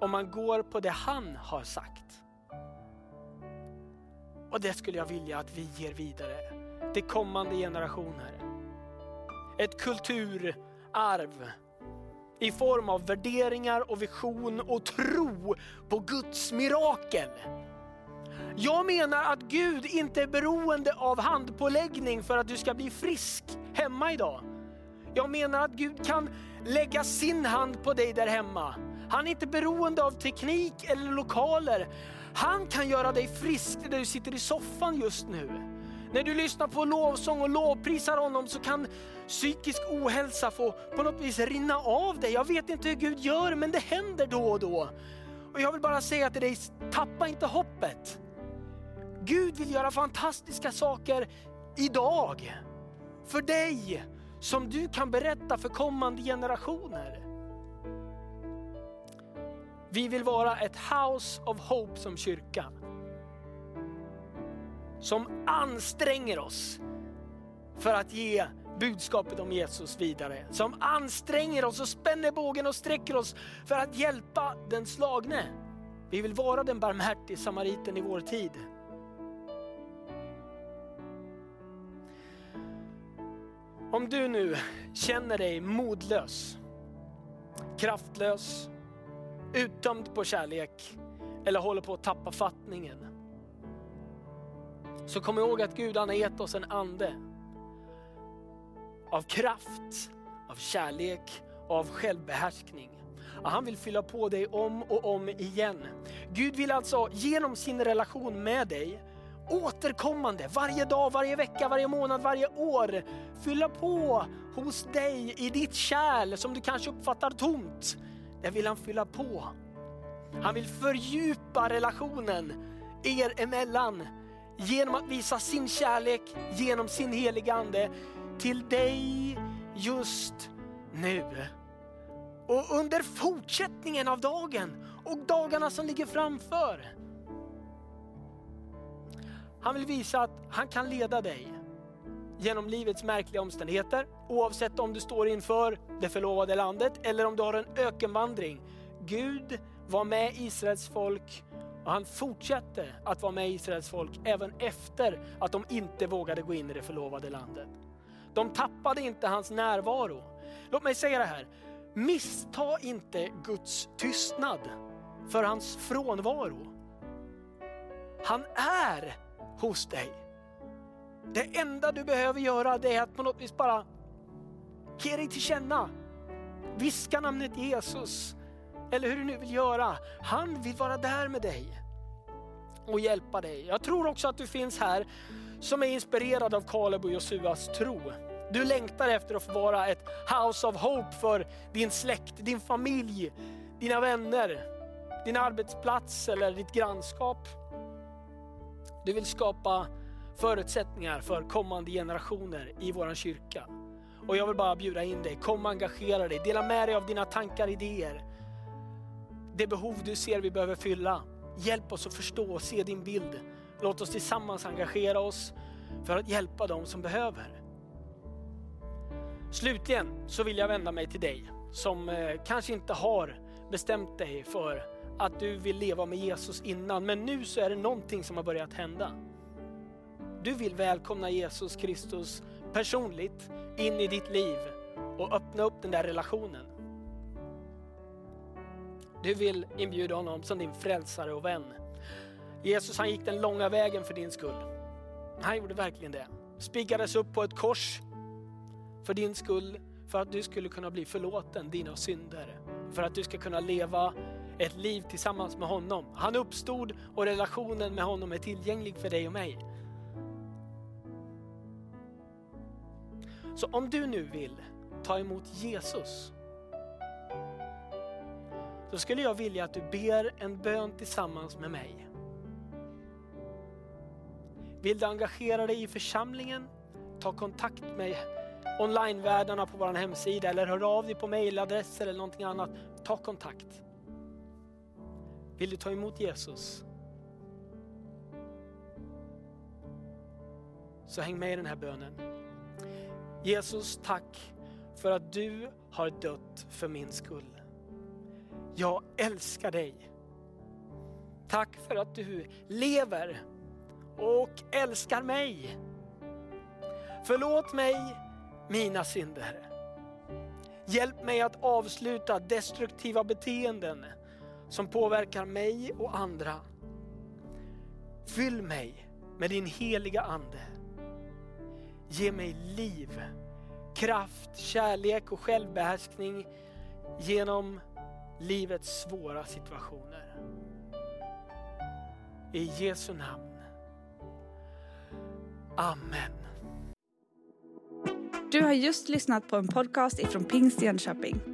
Om 0.00 0.10
man 0.10 0.30
går 0.30 0.62
på 0.62 0.80
det 0.80 0.90
han 0.90 1.36
har 1.36 1.62
sagt. 1.62 2.22
Och 4.50 4.60
det 4.60 4.72
skulle 4.72 4.98
jag 4.98 5.06
vilja 5.06 5.38
att 5.38 5.56
vi 5.56 5.68
ger 5.76 5.92
vidare 5.92 6.36
till 6.94 7.02
kommande 7.02 7.56
generationer. 7.56 8.32
Ett 9.58 9.80
kulturarv 9.80 11.50
i 12.40 12.52
form 12.52 12.88
av 12.88 13.06
värderingar 13.06 13.90
och 13.90 14.02
vision 14.02 14.60
och 14.60 14.84
tro 14.84 15.54
på 15.88 15.98
Guds 15.98 16.52
mirakel. 16.52 17.28
Jag 18.56 18.86
menar 18.86 19.24
att 19.24 19.42
Gud 19.42 19.86
inte 19.86 20.22
är 20.22 20.26
beroende 20.26 20.92
av 20.92 21.20
handpåläggning 21.20 22.22
för 22.22 22.38
att 22.38 22.48
du 22.48 22.56
ska 22.56 22.74
bli 22.74 22.90
frisk 22.90 23.44
hemma 23.72 24.12
idag. 24.12 24.40
Jag 25.14 25.30
menar 25.30 25.64
att 25.64 25.72
Gud 25.72 26.06
kan 26.06 26.28
lägga 26.66 27.04
sin 27.04 27.44
hand 27.44 27.82
på 27.82 27.94
dig 27.94 28.12
där 28.12 28.26
hemma. 28.26 28.74
Han 29.08 29.26
är 29.26 29.30
inte 29.30 29.46
beroende 29.46 30.02
av 30.02 30.10
teknik 30.10 30.84
eller 30.84 31.12
lokaler. 31.12 31.88
Han 32.34 32.66
kan 32.66 32.88
göra 32.88 33.12
dig 33.12 33.28
frisk 33.28 33.78
där 33.90 33.98
du 33.98 34.04
sitter 34.04 34.34
i 34.34 34.38
soffan 34.38 35.00
just 35.00 35.28
nu. 35.28 35.50
När 36.12 36.22
du 36.22 36.34
lyssnar 36.34 36.66
på 36.66 36.84
lovsång 36.84 37.40
och 37.40 37.48
lovprisar 37.48 38.16
honom 38.16 38.48
så 38.48 38.58
kan 38.58 38.86
psykisk 39.28 39.80
ohälsa 39.90 40.50
få 40.50 40.74
på 40.96 41.02
något 41.02 41.20
vis 41.20 41.38
rinna 41.38 41.76
av 41.76 42.20
dig. 42.20 42.32
Jag 42.32 42.46
vet 42.46 42.70
inte 42.70 42.88
hur 42.88 42.96
Gud 42.96 43.18
gör 43.18 43.54
men 43.54 43.70
det 43.70 43.78
händer 43.78 44.26
då 44.26 44.42
och 44.42 44.60
då. 44.60 44.88
Och 45.54 45.60
jag 45.60 45.72
vill 45.72 45.80
bara 45.80 46.00
säga 46.00 46.30
till 46.30 46.40
dig, 46.40 46.56
tappa 46.92 47.28
inte 47.28 47.46
hoppet. 47.46 48.18
Gud 49.24 49.56
vill 49.56 49.72
göra 49.72 49.90
fantastiska 49.90 50.72
saker 50.72 51.28
idag. 51.76 52.60
För 53.26 53.42
dig, 53.42 54.04
som 54.40 54.70
du 54.70 54.88
kan 54.88 55.10
berätta 55.10 55.58
för 55.58 55.68
kommande 55.68 56.22
generationer. 56.22 57.20
Vi 59.90 60.08
vill 60.08 60.24
vara 60.24 60.56
ett 60.56 60.76
house 60.76 61.42
of 61.42 61.58
hope 61.60 61.96
som 61.96 62.16
kyrka. 62.16 62.64
Som 65.00 65.44
anstränger 65.46 66.38
oss 66.38 66.80
för 67.78 67.94
att 67.94 68.12
ge 68.12 68.46
budskapet 68.80 69.40
om 69.40 69.52
Jesus 69.52 70.00
vidare. 70.00 70.46
Som 70.50 70.76
anstränger 70.80 71.64
oss 71.64 71.80
och 71.80 71.88
spänner 71.88 72.32
bågen 72.32 72.66
och 72.66 72.74
sträcker 72.74 73.16
oss 73.16 73.34
för 73.66 73.74
att 73.74 73.96
hjälpa 73.96 74.56
den 74.70 74.86
slagne. 74.86 75.44
Vi 76.10 76.22
vill 76.22 76.34
vara 76.34 76.64
den 76.64 76.80
barmhärtige 76.80 77.36
samariten 77.36 77.96
i 77.96 78.00
vår 78.00 78.20
tid. 78.20 78.52
Om 83.94 84.08
du 84.08 84.28
nu 84.28 84.56
känner 84.94 85.38
dig 85.38 85.60
modlös, 85.60 86.58
kraftlös, 87.78 88.68
uttömd 89.52 90.14
på 90.14 90.24
kärlek 90.24 90.98
eller 91.44 91.60
håller 91.60 91.80
på 91.80 91.94
att 91.94 92.02
tappa 92.02 92.32
fattningen. 92.32 92.98
Så 95.06 95.20
kom 95.20 95.38
ihåg 95.38 95.62
att 95.62 95.76
Gud 95.76 95.96
han 95.96 96.08
har 96.08 96.16
gett 96.16 96.40
oss 96.40 96.54
en 96.54 96.64
ande 96.64 97.14
av 99.10 99.22
kraft, 99.22 100.10
av 100.48 100.54
kärlek 100.54 101.42
och 101.68 101.76
av 101.76 101.88
självbehärskning. 101.88 102.90
Han 103.44 103.64
vill 103.64 103.76
fylla 103.76 104.02
på 104.02 104.28
dig 104.28 104.46
om 104.46 104.82
och 104.82 105.14
om 105.14 105.28
igen. 105.28 105.86
Gud 106.32 106.56
vill 106.56 106.70
alltså 106.70 107.08
genom 107.12 107.56
sin 107.56 107.84
relation 107.84 108.42
med 108.42 108.68
dig 108.68 109.00
återkommande, 109.48 110.48
varje 110.54 110.84
dag, 110.84 111.12
varje 111.12 111.36
vecka, 111.36 111.68
varje 111.68 111.88
månad, 111.88 112.22
varje 112.22 112.46
år 112.46 113.02
fylla 113.44 113.68
på 113.68 114.26
hos 114.54 114.86
dig 114.92 115.34
i 115.36 115.50
ditt 115.50 115.74
kärl 115.74 116.36
som 116.36 116.54
du 116.54 116.60
kanske 116.60 116.90
uppfattar 116.90 117.30
tomt. 117.30 117.96
Det 118.42 118.50
vill 118.50 118.66
han 118.66 118.76
fylla 118.76 119.04
på. 119.04 119.44
Han 120.42 120.54
vill 120.54 120.66
fördjupa 120.66 121.68
relationen 121.68 122.52
er 123.02 123.32
emellan 123.36 124.06
genom 124.56 124.94
att 124.94 125.08
visa 125.08 125.38
sin 125.38 125.68
kärlek 125.68 126.22
genom 126.56 126.88
sin 126.88 127.12
heliga 127.12 127.54
Ande 127.54 127.90
till 128.38 128.68
dig 128.68 129.38
just 129.74 130.50
nu. 130.92 131.24
Och 132.46 132.78
under 132.78 133.02
fortsättningen 133.02 134.08
av 134.08 134.20
dagen 134.20 134.86
och 135.04 135.18
dagarna 135.26 135.70
som 135.70 135.86
ligger 135.86 136.06
framför. 136.06 136.94
Han 139.64 139.74
vill 139.74 139.86
visa 139.86 140.20
att 140.20 140.30
han 140.50 140.68
kan 140.68 140.90
leda 140.90 141.20
dig 141.20 141.52
genom 142.38 142.68
livets 142.68 143.04
märkliga 143.04 143.42
omständigheter. 143.42 144.06
Oavsett 144.28 144.78
om 144.78 144.92
du 144.92 145.00
står 145.00 145.28
inför 145.28 145.78
det 146.00 146.08
förlovade 146.08 146.54
landet 146.54 146.92
eller 147.02 147.26
om 147.26 147.36
du 147.36 147.42
har 147.42 147.54
en 147.54 147.66
ökenvandring. 147.76 148.60
Gud 149.06 149.58
var 149.88 150.04
med 150.04 150.32
Israels 150.34 150.88
folk 150.88 151.44
och 151.84 151.92
han 151.92 152.04
fortsatte 152.04 152.86
att 153.04 153.22
vara 153.22 153.32
med 153.32 153.50
Israels 153.50 153.88
folk 153.88 154.20
även 154.24 154.52
efter 154.58 155.20
att 155.40 155.52
de 155.52 155.64
inte 155.68 156.06
vågade 156.06 156.42
gå 156.42 156.54
in 156.54 156.70
i 156.70 156.74
det 156.74 156.82
förlovade 156.82 157.30
landet. 157.30 157.68
De 158.34 158.52
tappade 158.52 159.00
inte 159.00 159.26
hans 159.26 159.50
närvaro. 159.50 160.22
Låt 160.70 160.82
mig 160.82 160.94
säga 160.94 161.18
det 161.18 161.24
här, 161.24 161.46
missta 161.94 162.78
inte 162.80 163.30
Guds 163.44 163.88
tystnad 163.96 164.60
för 165.28 165.42
hans 165.42 165.76
frånvaro. 165.76 166.66
Han 168.24 168.44
är 168.90 169.23
hos 169.58 169.86
dig. 169.86 170.12
Det 171.34 171.58
enda 171.58 171.92
du 171.92 172.04
behöver 172.04 172.40
göra 172.40 172.78
det 172.78 172.94
är 172.94 173.02
att 173.02 173.16
på 173.16 173.22
något 173.22 173.40
vis 173.40 173.56
bara 173.56 173.84
ge 174.98 175.16
dig 175.16 175.28
till 175.28 175.40
känna. 175.40 175.90
Viska 176.76 177.20
namnet 177.20 177.56
Jesus 177.56 178.34
eller 178.92 179.08
hur 179.08 179.16
du 179.16 179.24
nu 179.24 179.38
vill 179.38 179.54
göra. 179.54 179.96
Han 180.20 180.62
vill 180.62 180.76
vara 180.76 180.96
där 180.96 181.28
med 181.28 181.42
dig 181.42 181.80
och 182.86 183.00
hjälpa 183.00 183.40
dig. 183.40 183.66
Jag 183.66 183.82
tror 183.82 184.06
också 184.06 184.28
att 184.28 184.38
du 184.38 184.46
finns 184.46 184.80
här 184.80 185.06
som 185.60 185.82
är 185.82 185.86
inspirerad 185.86 186.54
av 186.54 186.60
Kaleb 186.60 187.04
och 187.04 187.12
Josuas 187.12 187.68
tro. 187.78 188.00
Du 188.52 188.64
längtar 188.64 189.08
efter 189.08 189.34
att 189.34 189.42
få 189.42 189.52
vara 189.52 189.86
ett 189.86 190.04
house 190.30 190.66
of 190.66 190.76
hope 190.76 191.12
för 191.20 191.46
din 191.72 191.90
släkt, 191.90 192.34
din 192.36 192.60
familj, 192.60 193.32
dina 193.80 194.00
vänner, 194.00 194.60
din 195.24 195.36
arbetsplats 195.36 196.28
eller 196.28 196.52
ditt 196.52 196.72
grannskap. 196.72 197.48
Du 199.04 199.12
vill 199.12 199.24
skapa 199.24 199.86
förutsättningar 200.36 201.20
för 201.20 201.42
kommande 201.42 201.90
generationer 201.90 202.72
i 202.80 202.92
vår 202.92 203.14
kyrka. 203.14 203.66
Och 204.28 204.36
jag 204.36 204.46
vill 204.46 204.56
bara 204.56 204.76
bjuda 204.76 205.04
in 205.04 205.22
dig, 205.22 205.38
kom 205.42 205.64
och 205.64 205.70
engagera 205.70 206.28
dig, 206.28 206.40
dela 206.44 206.62
med 206.62 206.88
dig 206.88 206.94
av 206.94 207.06
dina 207.06 207.24
tankar, 207.24 207.68
idéer. 207.68 208.24
Det 209.56 209.66
behov 209.66 209.94
du 210.04 210.16
ser 210.16 210.40
vi 210.40 210.50
behöver 210.50 210.74
fylla. 210.74 211.22
Hjälp 211.58 211.92
oss 211.92 212.06
att 212.06 212.14
förstå 212.14 212.52
och 212.52 212.62
se 212.62 212.82
din 212.82 213.04
bild. 213.04 213.40
Låt 213.80 214.00
oss 214.00 214.10
tillsammans 214.10 214.66
engagera 214.66 215.20
oss 215.20 215.52
för 216.04 216.16
att 216.16 216.28
hjälpa 216.28 216.66
dem 216.66 216.86
som 216.86 217.02
behöver. 217.02 217.60
Slutligen 219.52 220.24
så 220.26 220.42
vill 220.42 220.58
jag 220.58 220.68
vända 220.68 220.92
mig 220.92 221.06
till 221.06 221.20
dig 221.20 221.50
som 221.72 222.08
eh, 222.08 222.30
kanske 222.46 222.72
inte 222.72 222.92
har 222.92 223.38
bestämt 223.70 224.18
dig 224.18 224.44
för 224.44 224.93
att 225.18 225.40
du 225.40 225.56
vill 225.56 225.78
leva 225.78 226.06
med 226.06 226.18
Jesus 226.18 226.62
innan, 226.62 227.06
men 227.06 227.24
nu 227.24 227.44
så 227.44 227.60
är 227.60 227.70
det 227.70 227.76
någonting 227.76 228.24
som 228.24 228.36
har 228.36 228.44
börjat 228.44 228.72
hända. 228.72 229.12
Du 230.42 230.54
vill 230.54 230.74
välkomna 230.74 231.30
Jesus 231.30 231.76
Kristus 231.76 232.42
personligt 232.72 233.50
in 233.76 234.00
i 234.00 234.06
ditt 234.06 234.30
liv 234.30 234.56
och 235.18 235.32
öppna 235.32 235.62
upp 235.62 235.82
den 235.82 235.90
där 235.90 236.02
relationen. 236.02 236.66
Du 239.22 239.34
vill 239.34 239.66
inbjuda 239.78 240.14
honom 240.14 240.42
som 240.42 240.58
din 240.58 240.74
frälsare 240.74 241.32
och 241.32 241.44
vän. 241.44 241.64
Jesus 242.62 242.98
han 242.98 243.10
gick 243.10 243.24
den 243.24 243.40
långa 243.40 243.68
vägen 243.68 244.04
för 244.04 244.14
din 244.14 244.30
skull. 244.30 244.54
Han 245.40 245.56
gjorde 245.56 245.74
verkligen 245.74 246.12
det. 246.12 246.26
Spikades 246.58 247.16
upp 247.16 247.32
på 247.32 247.42
ett 247.42 247.56
kors 247.56 248.00
för 249.04 249.14
din 249.14 249.34
skull, 249.34 249.78
för 250.08 250.20
att 250.20 250.32
du 250.32 250.42
skulle 250.42 250.68
kunna 250.68 250.90
bli 250.90 251.04
förlåten 251.04 251.70
dina 251.70 251.96
synder. 251.96 252.60
För 252.92 253.02
att 253.02 253.14
du 253.14 253.22
ska 253.22 253.38
kunna 253.38 253.60
leva 253.60 254.14
ett 254.58 254.76
liv 254.76 255.04
tillsammans 255.10 255.56
med 255.56 255.68
honom. 255.68 256.04
Han 256.14 256.36
uppstod 256.36 256.92
och 257.14 257.24
relationen 257.24 257.94
med 257.94 258.04
honom 258.04 258.32
är 258.32 258.38
tillgänglig 258.38 258.96
för 258.96 259.10
dig 259.10 259.26
och 259.26 259.32
mig. 259.32 259.58
Så 263.56 263.66
om 263.66 263.90
du 263.90 264.06
nu 264.06 264.22
vill 264.22 264.56
ta 265.02 265.18
emot 265.18 265.42
Jesus 265.52 266.32
så 268.90 268.98
skulle 268.98 269.22
jag 269.22 269.34
vilja 269.34 269.64
att 269.64 269.74
du 269.74 269.80
ber 269.80 270.34
en 270.38 270.58
bön 270.58 270.92
tillsammans 270.96 271.58
med 271.58 271.70
mig. 271.70 272.08
Vill 274.80 274.98
du 274.98 275.06
engagera 275.06 275.66
dig 275.66 275.82
i 275.82 275.86
församlingen? 275.86 276.68
Ta 277.20 277.32
kontakt 277.32 277.82
med 277.96 278.16
onlinevärdarna 278.80 279.66
på 279.66 279.76
vår 279.76 279.94
hemsida 279.94 280.48
eller 280.48 280.66
hör 280.66 280.98
av 280.98 281.06
dig 281.06 281.14
på 281.14 281.26
mailadresser 281.26 282.06
eller 282.06 282.18
någonting 282.18 282.44
annat. 282.44 282.70
Ta 283.04 283.16
kontakt. 283.16 283.83
Vill 285.58 285.70
du 285.70 285.76
ta 285.76 285.90
emot 285.90 286.20
Jesus? 286.20 286.84
Så 291.06 291.22
häng 291.22 291.38
med 291.38 291.52
i 291.52 291.56
den 291.56 291.66
här 291.66 291.76
bönen. 291.76 292.14
Jesus, 293.44 294.00
tack 294.02 294.54
för 294.96 295.10
att 295.10 295.32
du 295.32 295.68
har 295.90 296.10
dött 296.10 296.66
för 296.70 296.88
min 296.88 297.12
skull. 297.12 297.60
Jag 298.74 299.02
älskar 299.16 299.70
dig. 299.70 300.10
Tack 301.48 301.76
för 301.88 301.96
att 301.96 302.14
du 302.14 302.46
lever 302.68 303.42
och 304.18 304.50
älskar 304.72 305.22
mig. 305.22 305.78
Förlåt 307.24 307.72
mig 307.72 308.16
mina 308.68 309.04
synder. 309.04 309.68
Hjälp 310.86 311.24
mig 311.24 311.40
att 311.40 311.64
avsluta 311.64 312.38
destruktiva 312.38 313.24
beteenden 313.24 314.04
som 314.68 314.86
påverkar 314.86 315.44
mig 315.44 315.92
och 315.98 316.18
andra. 316.18 316.54
Fyll 318.26 318.62
mig 318.62 319.08
med 319.38 319.50
din 319.50 319.66
heliga 319.66 320.22
Ande. 320.22 320.60
Ge 322.08 322.32
mig 322.32 322.56
liv, 322.76 323.22
kraft, 323.94 324.56
kärlek 324.56 325.32
och 325.32 325.40
självbehärskning 325.40 326.46
genom 327.20 327.80
livets 328.40 329.02
svåra 329.02 329.44
situationer. 329.44 330.34
I 332.52 332.64
Jesu 332.64 333.14
namn. 333.14 333.54
Amen. 335.76 336.32
Du 338.52 338.62
har 338.62 338.72
just 338.72 339.08
lyssnat 339.08 339.48
på 339.48 339.56
en 339.56 339.68
podcast 339.68 340.18
ifrån 340.18 340.44
Pingst 340.44 340.82
Jönköping. 340.82 341.53